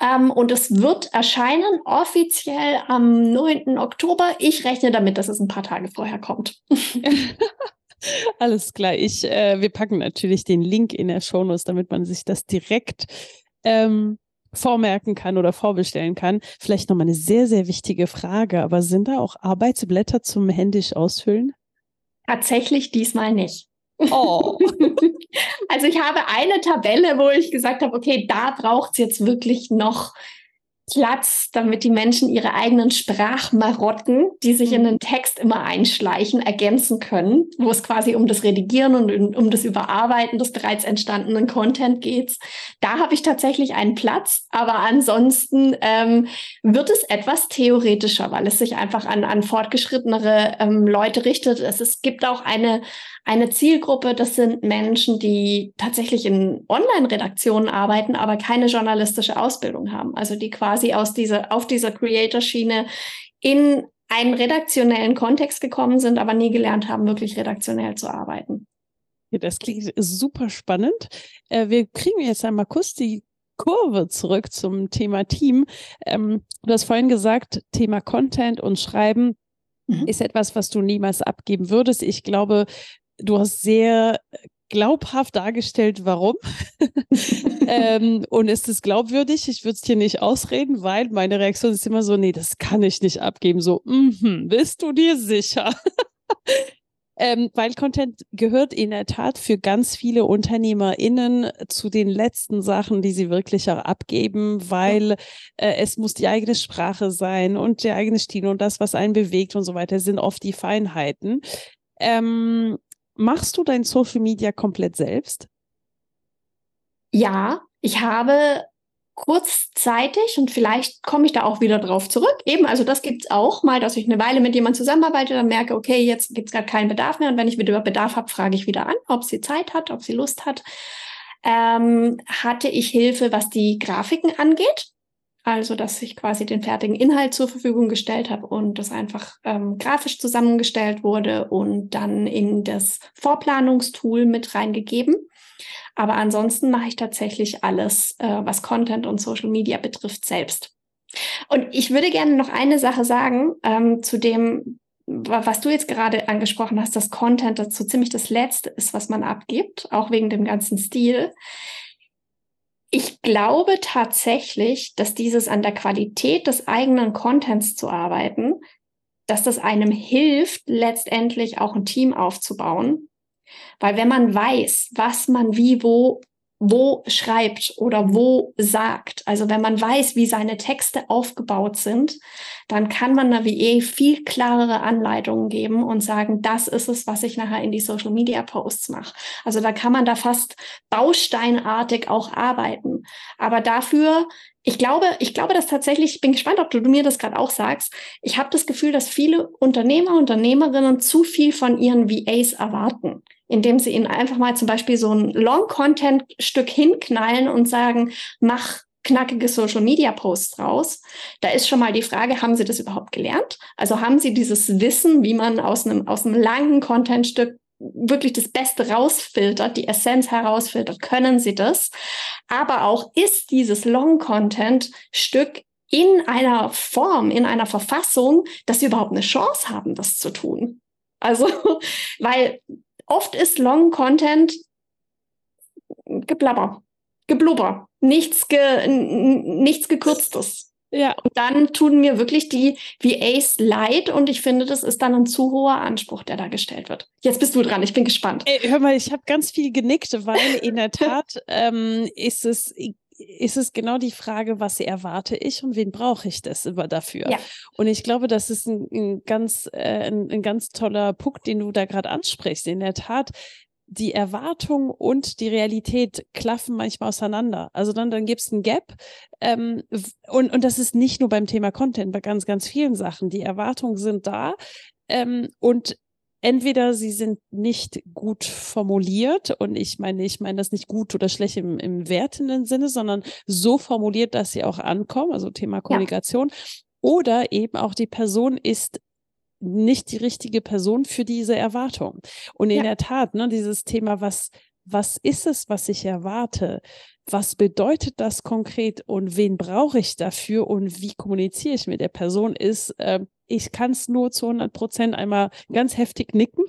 Ähm, 0.00 0.30
und 0.30 0.50
es 0.50 0.80
wird 0.80 1.12
erscheinen 1.12 1.80
offiziell 1.84 2.82
am 2.88 3.32
9. 3.32 3.78
Oktober. 3.78 4.34
Ich 4.38 4.64
rechne 4.64 4.90
damit, 4.90 5.18
dass 5.18 5.28
es 5.28 5.40
ein 5.40 5.48
paar 5.48 5.62
Tage 5.62 5.88
vorher 5.88 6.18
kommt. 6.18 6.56
Alles 8.38 8.72
klar. 8.72 8.94
Ich, 8.94 9.24
äh, 9.24 9.60
wir 9.60 9.68
packen 9.68 9.98
natürlich 9.98 10.44
den 10.44 10.62
Link 10.62 10.94
in 10.94 11.08
der 11.08 11.20
Shownotes, 11.20 11.64
damit 11.64 11.90
man 11.90 12.06
sich 12.06 12.24
das 12.24 12.46
direkt 12.46 13.06
ähm, 13.62 14.18
vormerken 14.52 15.14
kann 15.14 15.38
oder 15.38 15.52
vorbestellen 15.52 16.14
kann. 16.14 16.40
Vielleicht 16.58 16.90
nochmal 16.90 17.06
eine 17.06 17.14
sehr, 17.14 17.46
sehr 17.46 17.66
wichtige 17.66 18.06
Frage, 18.06 18.62
aber 18.62 18.82
sind 18.82 19.08
da 19.08 19.18
auch 19.18 19.36
Arbeitsblätter 19.40 20.22
zum 20.22 20.48
händisch 20.48 20.94
ausfüllen? 20.94 21.52
Tatsächlich 22.26 22.90
diesmal 22.90 23.32
nicht. 23.32 23.68
Oh. 23.98 24.58
also 25.68 25.86
ich 25.86 26.00
habe 26.00 26.20
eine 26.26 26.60
Tabelle, 26.60 27.18
wo 27.18 27.28
ich 27.28 27.50
gesagt 27.50 27.82
habe, 27.82 27.96
okay, 27.96 28.26
da 28.28 28.52
braucht 28.58 28.92
es 28.92 28.98
jetzt 28.98 29.26
wirklich 29.26 29.70
noch 29.70 30.14
Platz, 30.92 31.50
damit 31.52 31.84
die 31.84 31.90
Menschen 31.90 32.28
ihre 32.28 32.54
eigenen 32.54 32.90
Sprachmarotten, 32.90 34.30
die 34.42 34.54
sich 34.54 34.72
in 34.72 34.82
mhm. 34.82 34.86
den 34.86 34.98
Text 34.98 35.38
immer 35.38 35.62
einschleichen, 35.62 36.40
ergänzen 36.40 37.00
können, 37.00 37.46
wo 37.58 37.70
es 37.70 37.82
quasi 37.82 38.14
um 38.14 38.26
das 38.26 38.42
Redigieren 38.42 38.94
und 38.94 39.36
um 39.36 39.50
das 39.50 39.64
Überarbeiten 39.64 40.38
des 40.38 40.52
bereits 40.52 40.84
entstandenen 40.84 41.46
Content 41.46 42.00
geht. 42.00 42.36
Da 42.80 42.98
habe 42.98 43.14
ich 43.14 43.22
tatsächlich 43.22 43.74
einen 43.74 43.94
Platz, 43.94 44.46
aber 44.50 44.80
ansonsten 44.80 45.76
ähm, 45.80 46.26
wird 46.62 46.90
es 46.90 47.02
etwas 47.04 47.48
theoretischer, 47.48 48.30
weil 48.30 48.46
es 48.46 48.58
sich 48.58 48.76
einfach 48.76 49.06
an, 49.06 49.24
an 49.24 49.42
fortgeschrittenere 49.42 50.56
ähm, 50.58 50.86
Leute 50.86 51.24
richtet. 51.24 51.60
Es, 51.60 51.80
es 51.80 52.02
gibt 52.02 52.24
auch 52.24 52.44
eine, 52.44 52.82
eine 53.30 53.48
Zielgruppe, 53.48 54.16
das 54.16 54.34
sind 54.34 54.64
Menschen, 54.64 55.20
die 55.20 55.72
tatsächlich 55.76 56.26
in 56.26 56.64
Online-Redaktionen 56.68 57.68
arbeiten, 57.68 58.16
aber 58.16 58.36
keine 58.36 58.66
journalistische 58.66 59.40
Ausbildung 59.40 59.92
haben. 59.92 60.16
Also 60.16 60.34
die 60.34 60.50
quasi 60.50 60.94
aus 60.94 61.14
dieser, 61.14 61.52
auf 61.52 61.68
dieser 61.68 61.92
Creator-Schiene 61.92 62.86
in 63.38 63.84
einen 64.08 64.34
redaktionellen 64.34 65.14
Kontext 65.14 65.60
gekommen 65.60 66.00
sind, 66.00 66.18
aber 66.18 66.34
nie 66.34 66.50
gelernt 66.50 66.88
haben, 66.88 67.06
wirklich 67.06 67.36
redaktionell 67.36 67.94
zu 67.94 68.08
arbeiten. 68.08 68.66
Ja, 69.30 69.38
das 69.38 69.60
klingt 69.60 69.92
super 69.94 70.50
spannend. 70.50 71.08
Äh, 71.50 71.68
wir 71.68 71.86
kriegen 71.86 72.22
jetzt 72.22 72.44
einmal 72.44 72.66
kurz 72.66 72.94
die 72.94 73.22
Kurve 73.56 74.08
zurück 74.08 74.50
zum 74.50 74.90
Thema 74.90 75.22
Team. 75.22 75.66
Ähm, 76.04 76.42
du 76.64 76.72
hast 76.72 76.82
vorhin 76.82 77.08
gesagt, 77.08 77.62
Thema 77.70 78.00
Content 78.00 78.60
und 78.60 78.80
Schreiben 78.80 79.36
mhm. 79.86 80.08
ist 80.08 80.20
etwas, 80.20 80.56
was 80.56 80.68
du 80.68 80.80
niemals 80.80 81.22
abgeben 81.22 81.70
würdest. 81.70 82.02
Ich 82.02 82.24
glaube, 82.24 82.66
du 83.22 83.38
hast 83.38 83.62
sehr 83.62 84.20
glaubhaft 84.70 85.36
dargestellt, 85.36 86.04
warum. 86.04 86.36
ähm, 87.66 88.24
und 88.30 88.48
ist 88.48 88.68
es 88.68 88.80
glaubwürdig? 88.80 89.48
Ich 89.48 89.64
würde 89.64 89.74
es 89.74 89.82
dir 89.82 89.96
nicht 89.96 90.22
ausreden, 90.22 90.82
weil 90.82 91.08
meine 91.10 91.38
Reaktion 91.38 91.72
ist 91.72 91.86
immer 91.86 92.02
so, 92.02 92.16
nee, 92.16 92.32
das 92.32 92.56
kann 92.56 92.82
ich 92.82 93.02
nicht 93.02 93.20
abgeben. 93.20 93.60
So, 93.60 93.82
mm 93.84 94.08
-hmm, 94.08 94.48
bist 94.48 94.82
du 94.82 94.92
dir 94.92 95.18
sicher? 95.18 95.74
ähm, 97.18 97.50
weil 97.54 97.74
Content 97.74 98.22
gehört 98.32 98.72
in 98.72 98.90
der 98.90 99.06
Tat 99.06 99.38
für 99.38 99.58
ganz 99.58 99.96
viele 99.96 100.24
UnternehmerInnen 100.24 101.50
zu 101.68 101.90
den 101.90 102.08
letzten 102.08 102.62
Sachen, 102.62 103.02
die 103.02 103.12
sie 103.12 103.28
wirklich 103.28 103.70
auch 103.70 103.78
abgeben, 103.78 104.70
weil 104.70 105.16
äh, 105.56 105.74
es 105.76 105.96
muss 105.96 106.14
die 106.14 106.28
eigene 106.28 106.54
Sprache 106.54 107.10
sein 107.10 107.56
und 107.56 107.82
der 107.82 107.96
eigene 107.96 108.20
Stil 108.20 108.46
und 108.46 108.62
das, 108.62 108.78
was 108.78 108.94
einen 108.94 109.12
bewegt 109.12 109.56
und 109.56 109.64
so 109.64 109.74
weiter, 109.74 109.98
sind 109.98 110.20
oft 110.20 110.42
die 110.44 110.52
Feinheiten. 110.52 111.40
Ähm, 111.98 112.78
Machst 113.20 113.58
du 113.58 113.64
dein 113.64 113.84
Social 113.84 114.22
Media 114.22 114.50
komplett 114.50 114.96
selbst? 114.96 115.46
Ja, 117.12 117.60
ich 117.82 118.00
habe 118.00 118.64
kurzzeitig 119.14 120.38
und 120.38 120.50
vielleicht 120.50 121.02
komme 121.02 121.26
ich 121.26 121.32
da 121.32 121.42
auch 121.42 121.60
wieder 121.60 121.78
drauf 121.78 122.08
zurück. 122.08 122.38
Eben, 122.46 122.64
also 122.64 122.82
das 122.82 123.02
gibt 123.02 123.24
es 123.24 123.30
auch 123.30 123.62
mal, 123.62 123.78
dass 123.78 123.98
ich 123.98 124.06
eine 124.06 124.18
Weile 124.18 124.40
mit 124.40 124.54
jemandem 124.54 124.78
zusammenarbeite, 124.78 125.34
dann 125.34 125.48
merke, 125.48 125.74
okay, 125.74 126.02
jetzt 126.02 126.34
gibt 126.34 126.48
es 126.48 126.52
gerade 126.52 126.64
keinen 126.64 126.88
Bedarf 126.88 127.18
mehr. 127.18 127.28
Und 127.28 127.36
wenn 127.36 127.46
ich 127.46 127.58
wieder 127.58 127.78
Bedarf 127.80 128.16
habe, 128.16 128.30
frage 128.30 128.56
ich 128.56 128.66
wieder 128.66 128.86
an, 128.86 128.94
ob 129.06 129.22
sie 129.22 129.42
Zeit 129.42 129.74
hat, 129.74 129.90
ob 129.90 130.02
sie 130.02 130.14
Lust 130.14 130.46
hat. 130.46 130.62
Ähm, 131.42 132.16
hatte 132.26 132.68
ich 132.68 132.88
Hilfe, 132.88 133.32
was 133.32 133.50
die 133.50 133.78
Grafiken 133.78 134.32
angeht. 134.38 134.92
Also, 135.42 135.74
dass 135.74 136.02
ich 136.02 136.16
quasi 136.16 136.44
den 136.44 136.62
fertigen 136.62 136.94
Inhalt 136.94 137.32
zur 137.32 137.48
Verfügung 137.48 137.88
gestellt 137.88 138.28
habe 138.28 138.46
und 138.46 138.78
das 138.78 138.92
einfach 138.92 139.36
ähm, 139.44 139.78
grafisch 139.78 140.18
zusammengestellt 140.18 141.02
wurde 141.02 141.48
und 141.48 141.94
dann 141.94 142.26
in 142.26 142.62
das 142.62 143.00
Vorplanungstool 143.14 144.26
mit 144.26 144.54
reingegeben. 144.54 145.16
Aber 145.94 146.14
ansonsten 146.14 146.70
mache 146.70 146.88
ich 146.88 146.96
tatsächlich 146.96 147.64
alles, 147.64 148.16
äh, 148.18 148.40
was 148.44 148.62
Content 148.62 149.06
und 149.06 149.20
Social 149.20 149.50
Media 149.50 149.78
betrifft, 149.78 150.24
selbst. 150.26 150.74
Und 151.48 151.68
ich 151.72 151.90
würde 151.90 152.10
gerne 152.10 152.34
noch 152.34 152.48
eine 152.48 152.78
Sache 152.78 153.04
sagen 153.04 153.54
ähm, 153.62 154.02
zu 154.02 154.18
dem, 154.18 154.78
was 155.06 155.60
du 155.60 155.70
jetzt 155.70 155.88
gerade 155.88 156.28
angesprochen 156.28 156.80
hast, 156.80 156.94
dass 156.94 157.10
Content 157.10 157.58
dazu 157.58 157.84
ziemlich 157.84 158.10
das 158.10 158.30
Letzte 158.30 158.70
ist, 158.70 158.94
was 158.94 159.08
man 159.08 159.24
abgibt, 159.24 159.88
auch 159.90 160.10
wegen 160.10 160.30
dem 160.30 160.44
ganzen 160.44 160.78
Stil. 160.78 161.32
Ich 162.90 163.22
glaube 163.22 163.78
tatsächlich, 163.80 164.94
dass 164.96 165.14
dieses 165.14 165.46
an 165.46 165.62
der 165.62 165.72
Qualität 165.72 166.46
des 166.46 166.66
eigenen 166.66 167.12
Contents 167.12 167.76
zu 167.76 167.88
arbeiten 167.88 168.60
dass 169.30 169.44
das 169.44 169.60
einem 169.60 169.92
hilft, 169.92 170.62
letztendlich 170.66 171.58
auch 171.58 171.76
ein 171.76 171.84
Team 171.84 172.12
aufzubauen. 172.12 173.08
Weil 173.78 173.96
wenn 173.96 174.08
man 174.08 174.34
weiß, 174.34 174.90
was 174.96 175.28
man 175.28 175.56
wie 175.56 175.84
wo 175.84 176.20
wo 176.62 177.02
schreibt 177.06 177.72
oder 177.78 178.12
wo 178.12 178.52
sagt. 178.58 179.22
Also 179.26 179.48
wenn 179.48 179.62
man 179.62 179.80
weiß, 179.80 180.14
wie 180.14 180.26
seine 180.26 180.58
Texte 180.58 181.08
aufgebaut 181.08 181.78
sind, 181.78 182.18
dann 182.68 182.90
kann 182.90 183.14
man 183.14 183.32
einer 183.32 183.46
VA 183.46 183.80
viel 183.80 184.24
klarere 184.24 184.80
Anleitungen 184.80 185.48
geben 185.48 185.82
und 185.82 186.02
sagen, 186.02 186.42
das 186.42 186.68
ist 186.68 186.88
es, 186.88 187.06
was 187.06 187.22
ich 187.22 187.38
nachher 187.38 187.62
in 187.62 187.72
die 187.72 187.80
Social 187.80 188.10
Media 188.10 188.42
Posts 188.42 188.90
mache. 188.90 189.14
Also 189.42 189.60
da 189.60 189.72
kann 189.72 189.92
man 189.92 190.04
da 190.04 190.14
fast 190.14 190.54
bausteinartig 190.90 192.08
auch 192.10 192.32
arbeiten. 192.34 193.04
Aber 193.38 193.62
dafür 193.62 194.28
ich 194.62 194.76
glaube, 194.76 195.06
ich 195.20 195.32
glaube, 195.32 195.54
dass 195.54 195.68
tatsächlich, 195.68 196.16
ich 196.16 196.20
bin 196.20 196.32
gespannt, 196.32 196.58
ob 196.60 196.70
du 196.70 196.80
mir 196.80 197.02
das 197.02 197.18
gerade 197.18 197.38
auch 197.38 197.48
sagst. 197.48 197.94
Ich 198.20 198.36
habe 198.36 198.50
das 198.50 198.66
Gefühl, 198.66 198.92
dass 198.92 199.08
viele 199.08 199.48
Unternehmer, 199.48 200.18
Unternehmerinnen 200.18 201.00
zu 201.00 201.24
viel 201.24 201.54
von 201.54 201.78
ihren 201.78 202.10
VAs 202.10 202.52
erwarten 202.52 203.22
indem 203.50 203.78
sie 203.78 203.90
ihnen 203.90 204.06
einfach 204.06 204.38
mal 204.38 204.56
zum 204.56 204.66
Beispiel 204.66 204.96
so 204.96 205.12
ein 205.12 205.30
Long-Content-Stück 205.32 206.70
hinknallen 206.70 207.48
und 207.48 207.68
sagen, 207.68 208.12
mach 208.38 208.78
knackige 209.02 209.48
Social-Media-Posts 209.48 210.58
raus. 210.58 211.02
Da 211.40 211.50
ist 211.50 211.68
schon 211.68 211.80
mal 211.80 211.92
die 211.92 212.02
Frage, 212.02 212.42
haben 212.42 212.54
sie 212.54 212.64
das 212.64 212.78
überhaupt 212.78 213.12
gelernt? 213.12 213.58
Also 213.76 214.00
haben 214.00 214.18
sie 214.18 214.34
dieses 214.34 214.80
Wissen, 214.80 215.24
wie 215.24 215.34
man 215.34 215.58
aus 215.58 215.86
einem, 215.86 216.06
aus 216.06 216.24
einem 216.24 216.40
langen 216.40 216.80
Content-Stück 216.80 217.58
wirklich 217.80 218.34
das 218.34 218.48
Beste 218.48 218.90
rausfiltert, 218.90 219.76
die 219.76 219.88
Essenz 219.88 220.30
herausfiltert, 220.30 221.00
können 221.00 221.40
sie 221.40 221.54
das. 221.54 221.90
Aber 222.46 222.84
auch 222.84 223.10
ist 223.14 223.50
dieses 223.50 223.84
Long-Content-Stück 223.84 225.62
in 225.90 226.22
einer 226.28 226.70
Form, 226.70 227.32
in 227.32 227.46
einer 227.46 227.66
Verfassung, 227.66 228.44
dass 228.66 228.78
sie 228.78 228.86
überhaupt 228.86 229.10
eine 229.10 229.22
Chance 229.22 229.70
haben, 229.70 229.96
das 229.96 230.18
zu 230.18 230.30
tun. 230.30 230.80
Also, 231.20 231.48
weil 232.20 232.60
oft 233.10 233.34
ist 233.34 233.58
Long 233.58 233.90
Content 233.90 234.54
Geblabber, 236.06 236.82
Geblubber, 237.26 237.88
nichts, 238.00 238.48
ge, 238.48 238.88
nichts 238.88 239.88
gekürztes. 239.88 240.72
Ja. 240.92 241.14
Und 241.22 241.30
dann 241.36 241.72
tun 241.72 242.00
mir 242.00 242.18
wirklich 242.18 242.48
die 242.48 242.76
VAs 243.00 243.56
leid 243.58 244.08
und 244.08 244.28
ich 244.28 244.40
finde, 244.40 244.64
das 244.64 244.82
ist 244.82 245.00
dann 245.02 245.14
ein 245.14 245.26
zu 245.26 245.52
hoher 245.52 245.80
Anspruch, 245.80 246.24
der 246.24 246.36
da 246.36 246.48
gestellt 246.48 246.88
wird. 246.88 247.08
Jetzt 247.22 247.38
bist 247.38 247.54
du 247.54 247.62
dran, 247.62 247.82
ich 247.82 247.92
bin 247.92 248.04
gespannt. 248.04 248.42
Ey, 248.46 248.58
hör 248.68 248.80
mal, 248.80 248.96
ich 248.96 249.12
habe 249.12 249.22
ganz 249.24 249.52
viel 249.52 249.70
genickt, 249.70 250.26
weil 250.26 250.56
in 250.62 250.74
der 250.74 250.90
Tat 250.90 251.40
ähm, 251.46 252.08
ist 252.16 252.44
es 252.44 252.74
ist 253.20 253.56
es 253.56 253.72
genau 253.72 253.98
die 253.98 254.10
Frage, 254.10 254.60
was 254.60 254.80
erwarte 254.80 255.36
ich 255.36 255.62
und 255.62 255.76
wen 255.76 255.90
brauche 255.90 256.28
ich 256.28 256.42
das 256.42 256.66
immer 256.66 256.88
dafür? 256.88 257.30
Ja. 257.30 257.38
Und 257.76 257.86
ich 257.86 258.02
glaube, 258.02 258.28
das 258.28 258.50
ist 258.50 258.66
ein, 258.66 258.88
ein 258.92 259.22
ganz, 259.24 259.68
äh, 259.72 260.08
ein, 260.08 260.30
ein 260.30 260.42
ganz 260.42 260.70
toller 260.70 261.12
Punkt, 261.12 261.46
den 261.46 261.58
du 261.58 261.72
da 261.72 261.84
gerade 261.84 262.08
ansprichst. 262.08 262.66
In 262.66 262.80
der 262.80 262.94
Tat, 262.94 263.30
die 263.86 264.14
Erwartung 264.14 264.88
und 264.90 265.40
die 265.40 265.48
Realität 265.48 266.24
klaffen 266.32 266.76
manchmal 266.76 267.08
auseinander. 267.08 267.70
Also 267.72 267.92
dann, 267.92 268.10
dann 268.10 268.24
gibt 268.24 268.40
es 268.40 268.52
ein 268.52 268.62
Gap. 268.62 268.94
Ähm, 269.40 269.82
und, 270.28 270.52
und 270.52 270.62
das 270.62 270.78
ist 270.78 270.94
nicht 270.94 271.20
nur 271.20 271.28
beim 271.28 271.46
Thema 271.46 271.72
Content, 271.72 272.12
bei 272.12 272.20
ganz, 272.20 272.46
ganz 272.46 272.68
vielen 272.68 272.94
Sachen. 272.94 273.30
Die 273.30 273.42
Erwartungen 273.42 273.96
sind 273.96 274.26
da. 274.28 274.54
Ähm, 275.08 275.48
und 275.58 275.96
entweder 276.40 276.94
sie 276.94 277.12
sind 277.12 277.38
nicht 277.50 278.02
gut 278.14 278.44
formuliert 278.44 279.50
und 279.58 279.76
ich 279.76 279.98
meine, 279.98 280.24
ich 280.24 280.40
meine 280.40 280.56
das 280.56 280.72
nicht 280.72 280.86
gut 280.86 281.14
oder 281.14 281.28
schlecht 281.28 281.56
im, 281.56 281.78
im 281.78 282.08
wertenden 282.08 282.64
Sinne, 282.64 282.88
sondern 282.88 283.22
so 283.46 283.78
formuliert, 283.78 284.34
dass 284.34 284.52
sie 284.52 284.64
auch 284.64 284.78
ankommen, 284.78 285.32
also 285.32 285.50
Thema 285.50 285.80
Kommunikation. 285.80 286.48
Ja. 286.48 286.54
Oder 287.02 287.52
eben 287.52 287.76
auch 287.76 287.94
die 287.94 288.06
Person 288.06 288.58
ist 288.58 289.00
nicht 289.60 290.10
die 290.10 290.16
richtige 290.16 290.60
Person 290.60 291.04
für 291.04 291.24
diese 291.24 291.54
Erwartung. 291.54 292.20
Und 292.54 292.70
in 292.70 292.78
ja. 292.78 292.82
der 292.82 292.96
Tat, 292.96 293.34
ne, 293.34 293.48
dieses 293.48 293.84
Thema, 293.84 294.20
was, 294.20 294.50
was 294.92 295.18
ist 295.22 295.46
es, 295.46 295.68
was 295.68 295.88
ich 295.88 296.04
erwarte? 296.04 296.80
Was 297.26 297.54
bedeutet 297.54 298.14
das 298.18 298.42
konkret 298.42 299.02
und 299.06 299.36
wen 299.36 299.56
brauche 299.56 299.98
ich 299.98 300.16
dafür 300.16 300.66
und 300.66 301.00
wie 301.00 301.14
kommuniziere 301.14 301.74
ich 301.74 301.86
mit 301.86 302.00
der 302.00 302.08
Person, 302.08 302.56
ist 302.56 302.90
äh, 302.98 303.20
ich 303.50 303.72
kann 303.72 303.90
es 303.90 304.08
nur 304.08 304.30
zu 304.30 304.46
100 304.46 304.72
Prozent 304.72 305.14
einmal 305.14 305.50
ganz 305.72 305.96
heftig 305.96 306.34
nicken 306.34 306.64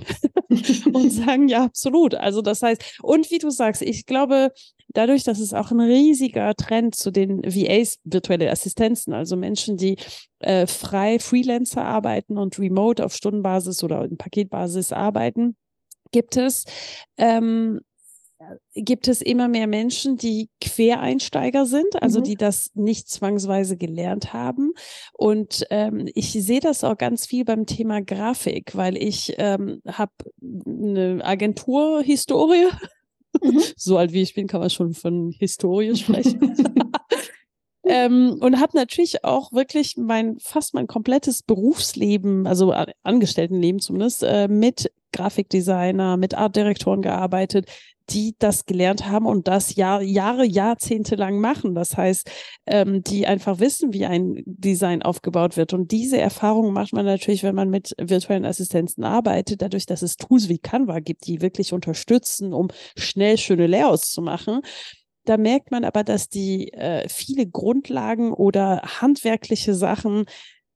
und 0.94 1.10
sagen, 1.12 1.48
ja, 1.48 1.64
absolut. 1.66 2.16
Also 2.16 2.42
das 2.42 2.62
heißt, 2.62 3.00
und 3.04 3.30
wie 3.32 3.38
du 3.38 3.50
sagst, 3.50 3.82
ich 3.82 4.06
glaube, 4.06 4.52
dadurch, 4.90 5.24
dass 5.24 5.40
es 5.40 5.54
auch 5.54 5.72
ein 5.72 5.80
riesiger 5.80 6.54
Trend 6.56 6.96
zu 6.96 7.12
den 7.12 7.44
VAs, 7.44 8.00
virtuelle 8.04 8.50
Assistenzen, 8.50 9.14
also 9.14 9.38
Menschen, 9.38 9.78
die 9.78 9.98
äh, 10.40 10.66
frei 10.68 11.20
Freelancer 11.20 11.86
arbeiten 11.86 12.38
und 12.38 12.60
remote 12.60 13.06
auf 13.06 13.16
Stundenbasis 13.16 13.84
oder 13.84 14.04
in 14.04 14.18
Paketbasis 14.18 14.92
arbeiten, 14.92 15.56
gibt 16.12 16.36
es 16.36 16.66
ähm, 17.18 17.80
gibt 18.74 19.08
es 19.08 19.22
immer 19.22 19.48
mehr 19.48 19.68
Menschen, 19.68 20.18
die 20.18 20.50
Quereinsteiger 20.62 21.66
sind, 21.66 22.02
also 22.02 22.20
mhm. 22.20 22.24
die 22.24 22.36
das 22.36 22.72
nicht 22.74 23.10
zwangsweise 23.10 23.78
gelernt 23.78 24.34
haben. 24.34 24.72
Und 25.14 25.66
ähm, 25.70 26.08
ich 26.14 26.32
sehe 26.32 26.60
das 26.60 26.84
auch 26.84 26.98
ganz 26.98 27.26
viel 27.26 27.46
beim 27.46 27.66
Thema 27.66 28.02
Grafik, 28.02 28.76
weil 28.76 28.98
ich 28.98 29.36
ähm, 29.38 29.82
habe 29.88 30.12
eine 30.42 31.20
Agenturhistorie. 31.24 32.68
Mhm. 33.42 33.62
so 33.76 33.98
alt 33.98 34.14
wie 34.14 34.22
ich 34.22 34.34
bin, 34.34 34.48
kann 34.48 34.62
man 34.62 34.70
schon 34.70 34.94
von 34.94 35.32
Historie 35.38 35.96
sprechen. 35.96 36.56
Ähm, 37.84 38.38
und 38.40 38.60
habe 38.60 38.78
natürlich 38.78 39.24
auch 39.24 39.52
wirklich 39.54 39.98
mein 39.98 40.38
fast 40.40 40.74
mein 40.74 40.88
komplettes 40.88 41.42
Berufsleben, 41.42 42.46
also 42.46 42.74
Angestelltenleben 43.04 43.82
zumindest, 43.82 44.24
äh, 44.24 44.48
mit 44.48 44.92
Grafikdesigner, 45.12 46.16
mit 46.16 46.36
Artdirektoren 46.36 47.02
gearbeitet, 47.02 47.66
die 48.12 48.36
das 48.40 48.66
gelernt 48.66 49.08
haben 49.08 49.26
und 49.26 49.48
das 49.48 49.76
Jahr, 49.76 50.02
Jahre, 50.02 50.46
Jahrzehnte 50.46 51.16
lang 51.16 51.40
machen. 51.40 51.76
Das 51.76 51.98
heißt, 51.98 52.30
ähm, 52.66 53.04
die 53.04 53.28
einfach 53.28 53.60
wissen, 53.60 53.94
wie 53.94 54.06
ein 54.06 54.44
Design 54.46 55.02
aufgebaut 55.02 55.58
wird. 55.58 55.74
Und 55.74 55.92
diese 55.92 56.20
Erfahrung 56.20 56.74
macht 56.74 56.94
man 56.94 57.06
natürlich, 57.06 57.44
wenn 57.44 57.56
man 57.56 57.70
mit 57.70 57.94
virtuellen 58.00 58.46
Assistenzen 58.46 59.04
arbeitet, 59.04 59.62
dadurch, 59.62 59.86
dass 59.86 60.02
es 60.02 60.18
Tools 60.18 60.50
wie 60.50 60.60
Canva 60.60 61.00
gibt, 61.00 61.28
die 61.28 61.42
wirklich 61.42 61.74
unterstützen, 61.74 62.54
um 62.54 62.70
schnell 62.98 63.38
schöne 63.38 63.68
Layouts 63.68 64.12
zu 64.12 64.22
machen. 64.22 64.62
Da 65.26 65.38
merkt 65.38 65.72
man 65.72 65.84
aber, 65.86 66.04
dass 66.04 66.30
die 66.30 66.74
äh, 66.74 67.08
viele 67.08 67.48
Grundlagen 67.48 68.34
oder 68.34 68.82
handwerkliche 69.02 69.76
Sachen 69.76 70.26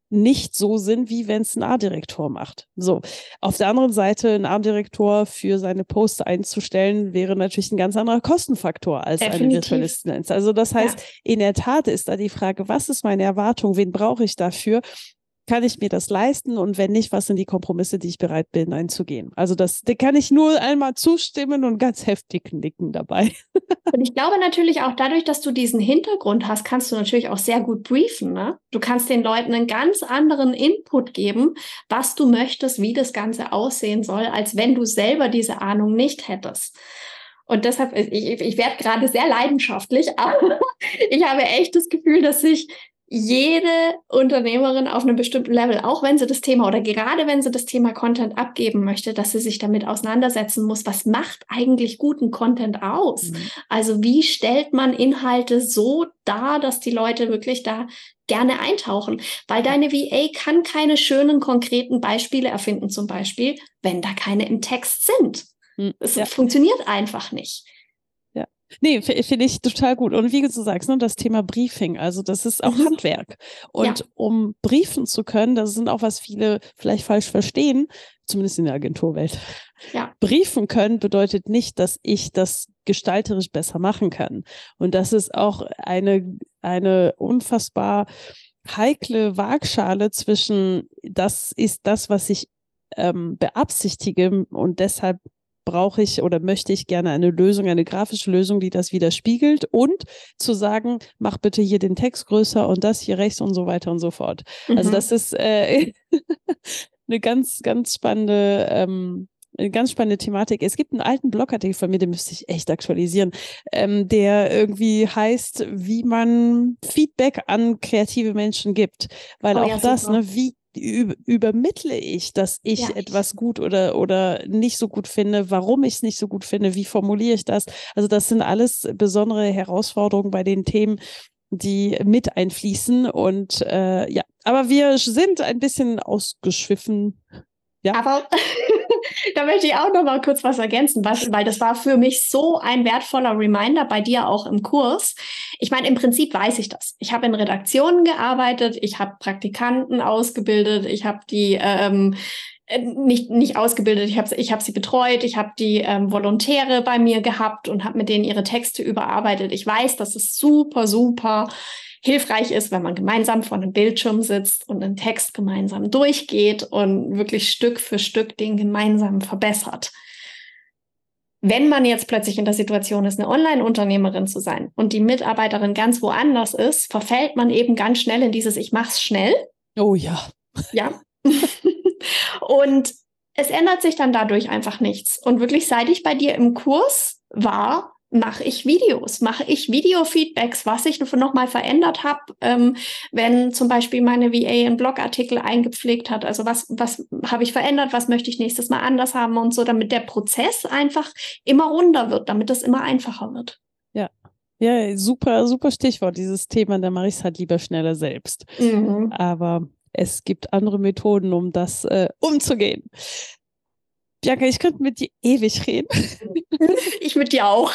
nicht 0.10 0.56
so 0.56 0.78
sind, 0.78 1.10
wie 1.10 1.28
wenn 1.28 1.42
es 1.42 1.56
ein 1.56 1.64
A-Direktor 1.64 2.30
macht. 2.30 2.68
So, 2.76 3.02
auf 3.42 3.58
der 3.58 3.70
anderen 3.70 3.92
Seite, 3.92 4.36
ein 4.36 4.46
A-Direktor 4.46 5.26
für 5.26 5.58
seine 5.60 5.84
Posts 5.84 6.22
einzustellen, 6.22 7.14
wäre 7.14 7.36
natürlich 7.36 7.72
ein 7.72 7.78
ganz 7.78 7.98
anderer 7.98 8.22
Kostenfaktor 8.22 9.06
als 9.06 9.20
Definitiv. 9.20 9.44
eine 9.44 9.54
virtuelle 9.54 9.86
Assistenz. 9.86 10.32
Also 10.32 10.54
das 10.54 10.74
heißt, 10.74 11.00
ja. 11.00 11.06
in 11.24 11.40
der 11.40 11.54
Tat 11.54 11.88
ist 11.88 12.08
da 12.08 12.18
die 12.18 12.30
Frage, 12.30 12.68
was 12.68 12.90
ist 12.90 13.04
meine 13.04 13.24
Erwartung, 13.24 13.76
wen 13.78 13.92
brauche 13.92 14.24
ich 14.24 14.36
dafür? 14.36 14.82
Kann 15.48 15.64
ich 15.64 15.80
mir 15.80 15.90
das 15.90 16.10
leisten 16.10 16.58
und 16.58 16.78
wenn 16.78 16.92
nicht, 16.92 17.12
was 17.12 17.28
sind 17.28 17.38
die 17.38 17.46
Kompromisse, 17.46 18.00
die 18.00 18.08
ich 18.08 18.18
bereit 18.18 18.52
bin 18.52 18.74
einzugehen? 18.74 19.32
Also 19.36 19.56
das, 19.56 19.82
da 19.82 19.94
kann 19.94 20.16
ich 20.16 20.32
nur 20.32 20.60
einmal 20.62 20.96
zustimmen 20.96 21.64
und 21.64 21.78
ganz 21.78 22.08
heftig 22.08 22.52
nicken 22.52 22.92
dabei. 22.92 23.34
und 23.94 24.02
ich 24.02 24.14
glaube 24.14 24.40
natürlich 24.40 24.82
auch 24.82 24.96
dadurch, 24.96 25.24
dass 25.24 25.42
du 25.42 25.52
diesen 25.52 25.80
Hintergrund 25.80 26.48
hast, 26.48 26.66
kannst 26.66 26.92
du 26.92 26.96
natürlich 26.96 27.30
auch 27.30 27.38
sehr 27.38 27.62
gut 27.62 27.84
briefen. 27.84 28.34
Ne? 28.34 28.58
Du 28.72 28.80
kannst 28.80 29.10
den 29.10 29.24
Leuten 29.24 29.54
einen 29.54 29.68
ganz 29.68 30.04
anderen 30.04 30.54
Input 30.54 31.14
geben, 31.14 31.54
was 31.90 32.16
du 32.16 32.28
möchtest, 32.28 32.82
wie 32.82 32.94
das 32.94 33.14
Ganze 33.14 33.52
aussehen 33.52 34.04
soll, 34.04 34.26
als 34.26 34.56
wenn 34.56 34.76
du 34.76 34.86
selber 34.86 35.30
diese 35.30 35.62
Ahnung 35.62 35.94
nicht 35.94 36.28
hättest. 36.28 36.78
Und 37.48 37.66
deshalb, 37.66 37.96
ich, 37.96 38.12
ich 38.12 38.58
werde 38.58 38.78
gerade 38.78 39.08
sehr 39.08 39.28
leidenschaftlich, 39.28 40.08
aber 40.18 40.60
ich 41.10 41.24
habe 41.24 41.44
echt 41.44 41.76
das 41.76 41.90
Gefühl, 41.90 42.22
dass 42.22 42.42
sich 42.42 42.68
jede 43.08 43.96
Unternehmerin 44.08 44.88
auf 44.88 45.04
einem 45.04 45.16
bestimmten 45.16 45.54
Level, 45.54 45.80
auch 45.80 46.02
wenn 46.02 46.18
sie 46.18 46.26
das 46.26 46.42
Thema 46.42 46.68
oder 46.68 46.82
gerade 46.82 47.28
wenn 47.28 47.44
sie 47.44 47.52
das 47.52 47.66
Thema 47.66 47.94
Content 47.94 48.38
abgeben 48.38 48.84
möchte, 48.84 49.14
dass 49.14 49.32
sie 49.32 49.40
sich 49.40 49.60
damit 49.60 49.88
auseinandersetzen 49.88 50.66
muss, 50.66 50.86
was 50.88 51.06
macht 51.06 51.46
eigentlich 51.48 52.00
guten 52.00 52.32
Content 52.32 52.82
aus? 52.82 53.26
Mhm. 53.26 53.52
Also 53.70 54.02
wie 54.04 54.24
stellt 54.24 54.74
man 54.74 54.94
Inhalte 54.94 55.62
so 55.62 56.08
dar, 56.24 56.60
dass 56.60 56.80
die 56.80 56.92
Leute 56.92 57.30
wirklich 57.30 57.62
da 57.62 57.88
gerne 58.26 58.60
eintauchen? 58.60 59.22
Weil 59.48 59.62
deine 59.62 59.92
VA 59.92 60.30
kann 60.34 60.64
keine 60.64 60.98
schönen, 60.98 61.40
konkreten 61.40 62.02
Beispiele 62.02 62.50
erfinden, 62.50 62.90
zum 62.90 63.06
Beispiel, 63.06 63.56
wenn 63.84 64.02
da 64.02 64.14
keine 64.14 64.50
im 64.50 64.62
Text 64.62 65.06
sind. 65.06 65.46
Mhm. 65.78 65.94
Es 66.00 66.16
ja. 66.16 66.26
funktioniert 66.26 66.88
einfach 66.88 67.32
nicht. 67.32 67.66
Nee, 68.82 69.02
finde 69.02 69.46
ich 69.46 69.62
total 69.62 69.96
gut. 69.96 70.14
Und 70.14 70.32
wie 70.32 70.42
du 70.42 70.50
sagst, 70.50 70.90
ne, 70.90 70.98
das 70.98 71.16
Thema 71.16 71.44
Briefing, 71.44 71.98
also 71.98 72.22
das 72.22 72.46
ist 72.46 72.64
auch 72.64 72.76
mhm. 72.76 72.86
Handwerk. 72.86 73.38
Und 73.72 74.00
ja. 74.00 74.06
um 74.16 74.56
briefen 74.62 75.06
zu 75.06 75.24
können, 75.24 75.56
das 75.56 75.74
sind 75.74 75.90
auch, 75.90 76.02
was 76.02 76.20
viele 76.20 76.60
vielleicht 76.76 77.06
falsch 77.06 77.30
verstehen, 77.30 77.88
zumindest 78.26 78.60
in 78.60 78.66
der 78.66 78.74
Agenturwelt. 78.74 79.40
Ja. 79.94 80.14
Briefen 80.20 80.68
können 80.68 81.00
bedeutet 81.00 81.50
nicht, 81.50 81.80
dass 81.80 82.00
ich 82.04 82.32
das 82.32 82.68
gestalterisch 82.86 83.52
besser 83.52 83.80
machen 83.80 84.10
kann. 84.10 84.44
Und 84.78 84.96
das 84.96 85.14
ist 85.14 85.34
auch 85.34 85.62
eine, 85.78 86.38
eine 86.62 87.14
unfassbar 87.18 88.06
heikle 88.68 89.38
Waagschale 89.38 90.12
zwischen, 90.12 90.90
das 91.04 91.52
ist 91.56 91.82
das, 91.84 92.10
was 92.10 92.30
ich 92.30 92.48
ähm, 92.98 93.38
beabsichtige 93.38 94.46
und 94.50 94.80
deshalb 94.80 95.20
brauche 95.66 96.02
ich 96.02 96.22
oder 96.22 96.40
möchte 96.40 96.72
ich 96.72 96.88
gerne 96.88 97.10
eine 97.12 97.32
Lösung, 97.32 97.68
eine 97.68 97.84
grafische 97.84 98.32
Lösung, 98.32 98.60
die 98.60 98.70
das 98.70 98.92
widerspiegelt 98.92 99.66
und 99.66 100.04
zu 100.38 100.54
sagen, 100.54 101.00
mach 101.20 101.38
bitte 101.38 101.62
hier 101.62 101.80
den 101.80 101.96
Text 101.96 102.28
größer 102.28 102.68
und 102.68 102.84
das 102.84 103.02
hier 103.02 103.18
rechts 103.18 103.42
und 103.42 103.54
so 103.54 103.66
weiter 103.66 103.92
und 103.92 104.00
so 104.00 104.12
fort. 104.12 104.44
Also 104.68 104.72
mhm. 104.72 104.78
Also 104.78 104.92
das 104.92 105.12
ist 105.12 105.34
äh, 105.34 105.92
eine 107.08 107.20
ganz, 107.20 107.62
ganz 107.64 107.96
spannende 107.96 108.68
ähm, 108.70 109.28
eine 109.58 109.70
ganz 109.70 109.92
spannende 109.92 110.18
Thematik. 110.18 110.62
Es 110.64 110.76
gibt 110.76 110.92
einen 110.92 111.02
alten 111.02 111.30
Blogartikel 111.30 111.74
von 111.74 111.90
mir, 111.90 111.98
den 111.98 112.10
müsste 112.10 112.34
ich 112.34 112.50
echt 112.50 112.70
aktualisieren, 112.70 113.32
ähm, 113.72 114.08
der 114.08 114.52
irgendwie 114.52 115.08
heißt, 115.08 115.68
wie 115.72 116.04
man 116.04 116.78
Feedback 116.84 117.42
an 117.48 117.80
kreative 117.80 118.34
Menschen 118.34 118.74
gibt. 118.74 119.08
Weil 119.40 119.58
oh, 119.58 119.62
auch 119.62 119.68
ja, 119.70 119.78
das, 119.78 120.08
ne, 120.08 120.22
wie 120.34 120.55
übermittle 120.76 121.98
ich, 121.98 122.34
dass 122.34 122.60
ich 122.64 122.82
ja. 122.82 122.90
etwas 122.96 123.36
gut 123.36 123.60
oder, 123.60 123.98
oder 123.98 124.46
nicht 124.48 124.78
so 124.78 124.88
gut 124.88 125.08
finde, 125.08 125.50
warum 125.50 125.84
ich 125.84 125.96
es 125.96 126.02
nicht 126.02 126.18
so 126.18 126.28
gut 126.28 126.46
finde, 126.46 126.76
wie 126.76 126.86
formuliere 126.86 127.36
ich 127.36 127.46
das? 127.46 127.66
Also 127.96 128.08
das 128.08 128.30
sind 128.30 128.42
alles 128.42 128.88
besondere 128.94 129.46
Herausforderungen 129.46 130.32
bei 130.32 130.44
den 130.44 130.66
Themen, 130.66 131.00
die 131.50 131.98
mit 132.04 132.38
einfließen. 132.38 133.10
Und 133.10 133.62
äh, 133.62 134.12
ja, 134.12 134.24
aber 134.44 134.70
wir 134.70 134.98
sind 134.98 135.42
ein 135.42 135.60
bisschen 135.60 136.00
ausgeschwiffen. 136.00 137.22
Ja. 137.82 137.96
Aber 137.96 138.28
da 139.36 139.46
möchte 139.46 139.68
ich 139.68 139.76
auch 139.76 139.94
noch 139.94 140.04
mal 140.04 140.22
kurz 140.22 140.44
was 140.44 140.60
ergänzen, 140.60 141.04
weil 141.04 141.44
das 141.44 141.60
war 141.60 141.76
für 141.76 141.98
mich 141.98 142.30
so 142.30 142.60
ein 142.60 142.86
wertvoller 142.86 143.38
Reminder 143.38 143.86
bei 143.86 144.02
dir 144.02 144.28
auch 144.28 144.46
im 144.46 144.62
Kurs. 144.62 145.16
Ich 145.60 145.72
meine, 145.72 145.88
im 145.88 145.96
Prinzip 145.96 146.34
weiß 146.34 146.60
ich 146.60 146.70
das. 146.70 146.96
Ich 147.00 147.14
habe 147.14 147.26
in 147.26 147.36
Redaktionen 147.36 148.04
gearbeitet, 148.04 148.78
ich 148.82 149.00
habe 149.00 149.16
Praktikanten 149.20 150.02
ausgebildet, 150.02 150.86
ich 150.86 151.06
habe 151.06 151.20
die 151.30 151.58
ähm, 151.60 152.16
äh, 152.68 152.80
nicht, 152.80 153.30
nicht 153.30 153.58
ausgebildet, 153.58 154.10
ich 154.10 154.18
habe 154.18 154.34
ich 154.36 154.52
hab 154.52 154.62
sie 154.62 154.72
betreut, 154.72 155.24
ich 155.24 155.38
habe 155.38 155.52
die 155.60 155.78
ähm, 155.78 156.12
Volontäre 156.12 156.82
bei 156.82 156.98
mir 156.98 157.22
gehabt 157.22 157.70
und 157.70 157.84
habe 157.84 157.98
mit 157.98 158.10
denen 158.10 158.24
ihre 158.24 158.44
Texte 158.44 158.82
überarbeitet. 158.82 159.52
Ich 159.52 159.66
weiß, 159.66 159.98
dass 159.98 160.16
es 160.16 160.38
super, 160.38 160.88
super 160.88 161.48
hilfreich 162.06 162.52
ist, 162.52 162.72
wenn 162.72 162.84
man 162.84 162.94
gemeinsam 162.94 163.42
vor 163.42 163.58
einem 163.58 163.74
Bildschirm 163.74 164.22
sitzt 164.22 164.70
und 164.70 164.84
einen 164.84 164.96
Text 164.96 165.34
gemeinsam 165.34 165.90
durchgeht 165.90 166.62
und 166.62 167.18
wirklich 167.18 167.50
Stück 167.50 167.80
für 167.80 167.98
Stück 167.98 168.38
den 168.38 168.58
gemeinsam 168.58 169.22
verbessert. 169.22 169.92
Wenn 171.42 171.68
man 171.68 171.84
jetzt 171.84 172.08
plötzlich 172.08 172.38
in 172.38 172.46
der 172.46 172.54
Situation 172.54 173.06
ist, 173.06 173.20
eine 173.20 173.28
Online-Unternehmerin 173.28 174.28
zu 174.28 174.40
sein 174.40 174.72
und 174.76 174.94
die 174.94 175.00
Mitarbeiterin 175.00 175.74
ganz 175.74 176.02
woanders 176.04 176.54
ist, 176.54 176.92
verfällt 176.92 177.36
man 177.36 177.50
eben 177.50 177.76
ganz 177.76 178.00
schnell 178.00 178.22
in 178.22 178.32
dieses 178.32 178.56
Ich 178.56 178.72
mach's 178.72 179.02
schnell. 179.02 179.34
Oh 179.76 179.96
ja. 179.96 180.28
Ja. 180.74 181.02
und 182.42 182.94
es 183.34 183.50
ändert 183.50 183.82
sich 183.82 183.96
dann 183.96 184.14
dadurch 184.14 184.50
einfach 184.50 184.80
nichts. 184.80 185.20
Und 185.26 185.40
wirklich, 185.40 185.68
seit 185.68 185.90
ich 185.90 186.04
bei 186.04 186.14
dir 186.14 186.36
im 186.36 186.54
Kurs 186.54 187.22
war, 187.30 187.95
mache 188.12 188.44
ich 188.44 188.66
Videos, 188.66 189.22
mache 189.22 189.44
ich 189.46 189.70
Video-Feedbacks, 189.72 190.66
was 190.66 190.86
ich 190.86 191.00
nochmal 191.00 191.48
verändert 191.48 192.04
habe, 192.04 192.22
ähm, 192.42 192.76
wenn 193.12 193.52
zum 193.52 193.68
Beispiel 193.68 194.02
meine 194.02 194.32
VA 194.32 194.66
einen 194.66 194.78
Blogartikel 194.78 195.38
eingepflegt 195.38 196.10
hat. 196.10 196.26
Also 196.26 196.46
was, 196.46 196.66
was 196.70 197.06
habe 197.26 197.44
ich 197.44 197.52
verändert, 197.52 197.94
was 197.94 198.08
möchte 198.08 198.30
ich 198.30 198.40
nächstes 198.40 198.70
Mal 198.70 198.80
anders 198.80 199.14
haben 199.14 199.38
und 199.38 199.54
so, 199.54 199.64
damit 199.64 199.92
der 199.92 200.02
Prozess 200.02 200.66
einfach 200.66 201.12
immer 201.44 201.66
runder 201.66 202.10
wird, 202.10 202.30
damit 202.30 202.50
es 202.50 202.64
immer 202.64 202.82
einfacher 202.82 203.34
wird. 203.34 203.60
Ja. 203.94 204.10
Ja, 204.60 204.96
super, 204.96 205.48
super 205.48 205.70
Stichwort, 205.70 206.18
dieses 206.18 206.48
Thema, 206.48 206.80
da 206.80 206.90
mache 206.90 207.08
ich 207.08 207.16
es 207.16 207.24
halt 207.24 207.38
lieber 207.40 207.60
schneller 207.60 207.96
selbst. 207.96 208.46
Mhm. 208.58 209.12
Aber 209.12 209.68
es 209.92 210.24
gibt 210.24 210.54
andere 210.54 210.80
Methoden, 210.80 211.34
um 211.34 211.52
das 211.52 211.84
äh, 211.86 212.08
umzugehen. 212.20 212.84
Bianca, 214.22 214.46
ich 214.46 214.60
könnte 214.60 214.82
mit 214.82 215.00
dir 215.00 215.10
ewig 215.22 215.68
reden. 215.68 215.88
ich 217.00 217.16
mit 217.16 217.32
dir 217.34 217.48
auch. 217.48 217.72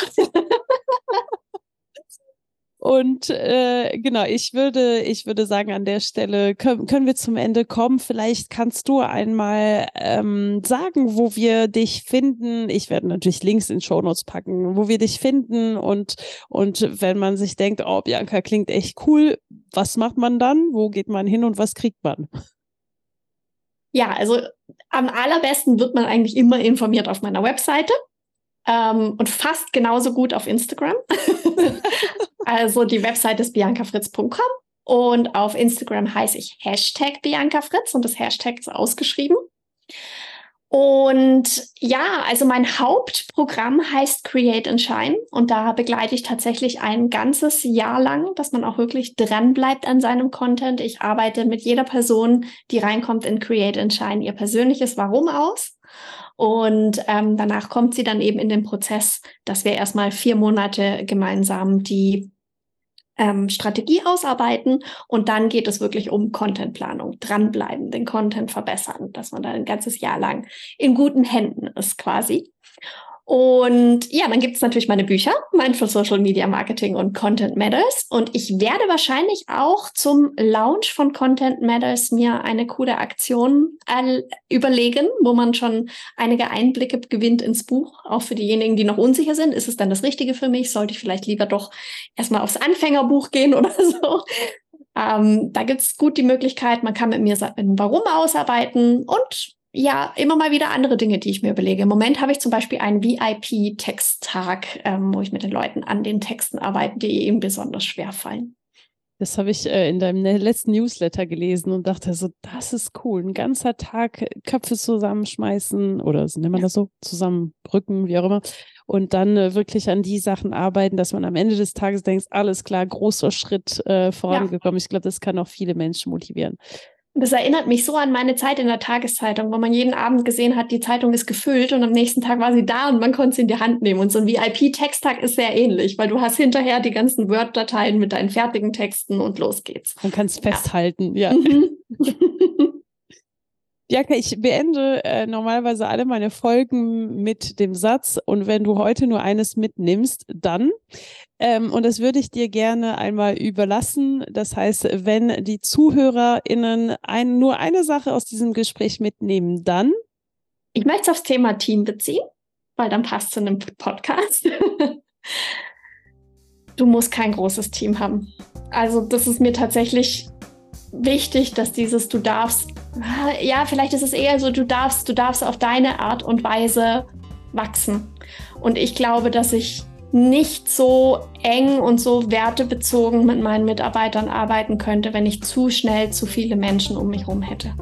Und 2.81 3.29
äh, 3.29 3.99
genau, 3.99 4.25
ich 4.25 4.55
würde, 4.55 5.01
ich 5.01 5.27
würde 5.27 5.45
sagen, 5.45 5.71
an 5.71 5.85
der 5.85 6.01
Stelle 6.01 6.55
können, 6.55 6.87
können 6.87 7.05
wir 7.05 7.15
zum 7.15 7.37
Ende 7.37 7.67
kommen. 7.67 7.99
Vielleicht 7.99 8.49
kannst 8.49 8.89
du 8.89 9.01
einmal 9.01 9.89
ähm, 9.95 10.63
sagen, 10.65 11.15
wo 11.15 11.37
wir 11.37 11.69
dich 11.69 12.05
finden. 12.05 12.71
Ich 12.71 12.89
werde 12.89 13.07
natürlich 13.07 13.43
Links 13.43 13.69
in 13.69 13.83
Show 13.83 14.01
Notes 14.01 14.25
packen, 14.25 14.77
wo 14.77 14.89
wir 14.89 14.97
dich 14.97 15.19
finden. 15.21 15.77
Und, 15.77 16.15
und 16.49 17.03
wenn 17.03 17.19
man 17.19 17.37
sich 17.37 17.55
denkt, 17.55 17.83
oh, 17.85 18.01
Bianca 18.01 18.41
klingt 18.41 18.71
echt 18.71 18.97
cool, 19.07 19.37
was 19.73 19.99
macht 19.99 20.17
man 20.17 20.39
dann? 20.39 20.71
Wo 20.73 20.89
geht 20.89 21.09
man 21.09 21.27
hin 21.27 21.45
und 21.45 21.59
was 21.59 21.75
kriegt 21.75 22.03
man? 22.03 22.29
Ja, 23.93 24.13
also 24.13 24.41
am 24.89 25.11
allerbesten 25.11 25.79
wird 25.79 25.95
man 25.95 26.07
eigentlich 26.07 26.35
immer 26.35 26.59
informiert 26.59 27.09
auf 27.09 27.21
meiner 27.21 27.43
Webseite 27.43 27.93
ähm, 28.67 29.15
und 29.19 29.29
fast 29.29 29.73
genauso 29.73 30.13
gut 30.13 30.35
auf 30.35 30.47
Instagram. 30.47 30.95
also 32.45 32.85
die 32.85 33.03
Webseite 33.03 33.43
ist 33.43 33.53
biancafritz.com 33.53 34.29
und 34.85 35.35
auf 35.35 35.55
Instagram 35.55 36.15
heiße 36.15 36.39
ich 36.39 36.57
Hashtag 36.61 37.23
biancafritz 37.23 37.95
und 37.95 38.05
das 38.05 38.19
Hashtag 38.19 38.59
ist 38.59 38.71
ausgeschrieben. 38.71 39.37
Und 40.73 41.65
ja, 41.81 42.23
also 42.29 42.45
mein 42.45 42.79
Hauptprogramm 42.79 43.81
heißt 43.93 44.23
Create 44.23 44.69
and 44.69 44.81
Shine 44.81 45.17
und 45.33 45.51
da 45.51 45.73
begleite 45.73 46.15
ich 46.15 46.23
tatsächlich 46.23 46.81
ein 46.81 47.11
ganzes 47.11 47.65
Jahr 47.65 48.01
lang, 48.01 48.37
dass 48.37 48.53
man 48.53 48.63
auch 48.63 48.79
wirklich 48.79 49.17
dran 49.17 49.53
bleibt 49.53 49.89
an 49.89 50.01
seinem 50.01 50.31
Content. 50.31 50.81
Ich 50.81 51.01
arbeite 51.01 51.45
mit 51.45 51.63
jeder 51.63 51.83
Person, 51.83 52.45
die 52.71 52.79
reinkommt 52.79 53.25
in 53.25 53.41
Create 53.41 53.79
and 53.79 53.93
Shine, 53.93 54.23
ihr 54.25 54.33
persönliches 54.33 54.97
Warum 54.97 55.29
aus. 55.29 55.77
Und 56.41 57.05
ähm, 57.07 57.37
danach 57.37 57.69
kommt 57.69 57.95
sie 57.95 58.03
dann 58.03 58.23
eben 58.23 58.39
in 58.39 58.49
den 58.49 58.63
Prozess, 58.63 59.21
dass 59.45 59.67
wir 59.67 59.73
erstmal 59.73 60.11
vier 60.11 60.37
Monate 60.37 61.05
gemeinsam 61.05 61.83
die 61.83 62.31
ähm, 63.19 63.51
Strategie 63.51 64.01
ausarbeiten 64.07 64.83
und 65.07 65.29
dann 65.29 65.51
geht 65.51 65.69
es 65.69 65.81
wirklich 65.81 66.11
um 66.11 66.33
Contentplanung, 66.33 67.21
dranbleiben, 67.21 67.91
den 67.91 68.07
Content 68.07 68.51
verbessern, 68.51 69.13
dass 69.13 69.33
man 69.33 69.43
da 69.43 69.51
ein 69.51 69.67
ganzes 69.67 70.01
Jahr 70.01 70.19
lang 70.19 70.47
in 70.79 70.95
guten 70.95 71.25
Händen 71.25 71.67
ist 71.77 71.99
quasi. 71.99 72.51
Und 73.31 74.13
ja, 74.13 74.27
dann 74.29 74.41
gibt 74.41 74.57
es 74.57 74.61
natürlich 74.61 74.89
meine 74.89 75.05
Bücher, 75.05 75.31
Mindful 75.53 75.87
Social 75.87 76.19
Media 76.19 76.49
Marketing 76.49 76.97
und 76.97 77.17
Content 77.17 77.55
Matters. 77.55 78.07
Und 78.11 78.35
ich 78.35 78.59
werde 78.59 78.89
wahrscheinlich 78.89 79.45
auch 79.47 79.89
zum 79.95 80.33
Launch 80.37 80.93
von 80.93 81.13
Content 81.13 81.63
Matters 81.63 82.11
mir 82.11 82.43
eine 82.43 82.67
coole 82.67 82.99
Aktion 82.99 83.79
überlegen, 84.49 85.07
wo 85.21 85.33
man 85.33 85.55
schon 85.55 85.91
einige 86.17 86.51
Einblicke 86.51 86.99
gewinnt 86.99 87.41
ins 87.41 87.65
Buch. 87.65 88.05
Auch 88.05 88.23
für 88.23 88.35
diejenigen, 88.35 88.75
die 88.75 88.83
noch 88.83 88.99
unsicher 88.99 89.37
sind, 89.37 89.55
ist 89.55 89.69
es 89.69 89.77
dann 89.77 89.91
das 89.91 90.03
Richtige 90.03 90.35
für 90.35 90.49
mich? 90.49 90.73
Sollte 90.73 90.93
ich 90.93 90.99
vielleicht 90.99 91.27
lieber 91.27 91.47
doch 91.47 91.71
erstmal 92.17 92.41
aufs 92.41 92.57
Anfängerbuch 92.57 93.31
gehen 93.31 93.55
oder 93.55 93.71
so? 93.71 94.25
Ähm, 94.97 95.53
da 95.53 95.63
gibt 95.63 95.83
es 95.83 95.97
gut 95.97 96.17
die 96.17 96.25
Möglichkeit, 96.25 96.83
man 96.83 96.95
kann 96.95 97.11
mit 97.11 97.21
mir 97.21 97.37
ein 97.41 97.79
Warum 97.79 98.03
ausarbeiten 98.13 99.05
und 99.07 99.55
ja, 99.73 100.13
immer 100.17 100.37
mal 100.37 100.51
wieder 100.51 100.71
andere 100.71 100.97
Dinge, 100.97 101.19
die 101.19 101.31
ich 101.31 101.43
mir 101.43 101.53
überlege. 101.53 101.83
Im 101.83 101.89
Moment 101.89 102.21
habe 102.21 102.33
ich 102.33 102.41
zum 102.41 102.51
Beispiel 102.51 102.79
einen 102.79 103.03
VIP-Texttag, 103.03 104.81
ähm, 104.85 105.15
wo 105.15 105.21
ich 105.21 105.33
mit 105.33 105.43
den 105.43 105.53
Leuten 105.53 105.85
an 105.85 106.03
den 106.03 106.21
Texten 106.21 106.59
arbeite, 106.59 106.99
die 106.99 107.27
eben 107.27 107.41
besonders 107.41 107.85
schwer 107.85 108.13
fallen. 108.13 108.57
Das 109.21 109.37
habe 109.37 109.51
ich 109.51 109.67
äh, 109.67 109.89
in 109.91 109.99
deinem 109.99 110.23
ne-, 110.23 110.39
letzten 110.39 110.73
Newsletter 110.73 111.27
gelesen 111.27 111.73
und 111.73 111.87
dachte 111.87 112.15
so, 112.15 112.31
das 112.41 112.73
ist 112.73 112.93
cool. 113.05 113.23
Ein 113.23 113.35
ganzer 113.35 113.77
Tag 113.77 114.25
Köpfe 114.47 114.77
zusammenschmeißen 114.77 116.01
oder 116.01 116.27
nennt 116.37 116.53
man 116.53 116.63
das 116.63 116.73
so, 116.73 116.91
zusammenrücken, 117.03 118.07
wie 118.07 118.19
auch 118.19 118.25
immer. 118.25 118.41
Und 118.87 119.13
dann 119.13 119.37
äh, 119.37 119.55
wirklich 119.55 119.91
an 119.91 120.03
die 120.03 120.19
Sachen 120.19 120.55
arbeiten, 120.55 120.97
dass 120.97 121.13
man 121.13 121.27
am 121.27 121.37
Ende 121.37 121.55
des 121.55 121.75
Tages 121.75 122.03
denkt, 122.03 122.25
alles 122.31 122.65
klar, 122.65 122.85
großer 122.87 123.31
Schritt 123.31 123.85
äh, 123.87 124.11
vorangekommen. 124.11 124.79
Ja. 124.79 124.83
Ich 124.83 124.89
glaube, 124.89 125.05
das 125.05 125.21
kann 125.21 125.39
auch 125.39 125.49
viele 125.49 125.75
Menschen 125.75 126.11
motivieren. 126.11 126.57
Das 127.15 127.33
erinnert 127.33 127.67
mich 127.67 127.85
so 127.85 127.97
an 127.97 128.13
meine 128.13 128.37
Zeit 128.37 128.61
in 128.61 128.69
der 128.69 128.79
Tageszeitung, 128.79 129.53
wo 129.53 129.59
man 129.59 129.73
jeden 129.73 129.95
Abend 129.95 130.25
gesehen 130.25 130.55
hat, 130.55 130.71
die 130.71 130.79
Zeitung 130.79 131.13
ist 131.13 131.27
gefüllt 131.27 131.73
und 131.73 131.83
am 131.83 131.91
nächsten 131.91 132.21
Tag 132.21 132.39
war 132.39 132.53
sie 132.53 132.65
da 132.65 132.89
und 132.89 133.01
man 133.01 133.13
konnte 133.13 133.37
sie 133.37 133.43
in 133.43 133.49
die 133.49 133.59
Hand 133.59 133.83
nehmen. 133.83 133.99
Und 133.99 134.13
so 134.13 134.21
ein 134.21 134.27
VIP-Texttag 134.27 135.21
ist 135.23 135.35
sehr 135.35 135.57
ähnlich, 135.57 135.99
weil 135.99 136.09
du 136.09 136.21
hast 136.21 136.37
hinterher 136.37 136.79
die 136.79 136.93
ganzen 136.93 137.29
Word-Dateien 137.29 137.99
mit 137.99 138.13
deinen 138.13 138.31
fertigen 138.31 138.73
Texten 138.73 139.21
und 139.21 139.41
los 139.41 139.65
geht's. 139.65 139.97
Man 140.03 140.13
kann 140.13 140.27
es 140.27 140.39
festhalten, 140.39 141.17
ja. 141.17 141.33
Mhm. 141.33 141.79
Bianca, 143.91 144.15
ich 144.15 144.41
beende 144.41 145.05
äh, 145.05 145.27
normalerweise 145.27 145.89
alle 145.89 146.05
meine 146.05 146.31
Folgen 146.31 147.25
mit 147.25 147.59
dem 147.59 147.75
Satz, 147.75 148.21
und 148.25 148.47
wenn 148.47 148.63
du 148.63 148.79
heute 148.79 149.09
nur 149.09 149.21
eines 149.21 149.57
mitnimmst, 149.57 150.27
dann. 150.33 150.71
Ähm, 151.43 151.73
und 151.73 151.85
das 151.87 152.01
würde 152.01 152.19
ich 152.19 152.31
dir 152.31 152.51
gerne 152.51 152.99
einmal 152.99 153.35
überlassen. 153.35 154.25
Das 154.31 154.57
heißt, 154.57 154.89
wenn 155.07 155.43
die 155.43 155.61
ZuhörerInnen 155.61 156.97
ein, 157.03 157.39
nur 157.39 157.59
eine 157.59 157.83
Sache 157.83 158.13
aus 158.13 158.27
diesem 158.27 158.53
Gespräch 158.53 159.01
mitnehmen, 159.01 159.65
dann. 159.65 159.93
Ich 160.75 160.85
möchte 160.85 161.03
es 161.03 161.09
aufs 161.09 161.23
Thema 161.23 161.55
Team 161.55 161.85
beziehen, 161.85 162.25
weil 162.77 162.91
dann 162.91 163.03
passt 163.03 163.31
es 163.31 163.39
in 163.39 163.49
einem 163.49 163.59
Podcast. 163.59 164.49
du 166.77 166.87
musst 166.87 167.11
kein 167.11 167.33
großes 167.33 167.71
Team 167.71 167.99
haben. 167.99 168.31
Also, 168.71 169.01
das 169.01 169.27
ist 169.27 169.41
mir 169.41 169.55
tatsächlich 169.55 170.29
wichtig, 170.93 171.55
dass 171.55 171.73
dieses 171.73 172.09
du 172.09 172.19
darfst, 172.19 172.69
ja, 173.41 173.65
vielleicht 173.65 173.95
ist 173.95 174.03
es 174.03 174.13
eher 174.13 174.39
so, 174.39 174.51
du 174.51 174.67
darfst, 174.67 175.09
du 175.09 175.15
darfst 175.15 175.43
auf 175.43 175.57
deine 175.57 176.01
Art 176.01 176.23
und 176.23 176.45
Weise 176.45 177.07
wachsen. 177.53 178.09
Und 178.61 178.77
ich 178.77 178.95
glaube, 178.95 179.31
dass 179.31 179.55
ich 179.55 179.85
nicht 180.13 180.69
so 180.69 181.21
eng 181.43 181.79
und 181.79 182.01
so 182.01 182.31
wertebezogen 182.31 183.25
mit 183.25 183.41
meinen 183.41 183.65
Mitarbeitern 183.65 184.29
arbeiten 184.29 184.79
könnte, 184.79 185.15
wenn 185.15 185.27
ich 185.27 185.43
zu 185.43 185.71
schnell 185.71 186.11
zu 186.11 186.27
viele 186.27 186.57
Menschen 186.57 186.97
um 186.97 187.09
mich 187.09 187.23
herum 187.23 187.43
hätte. 187.43 187.73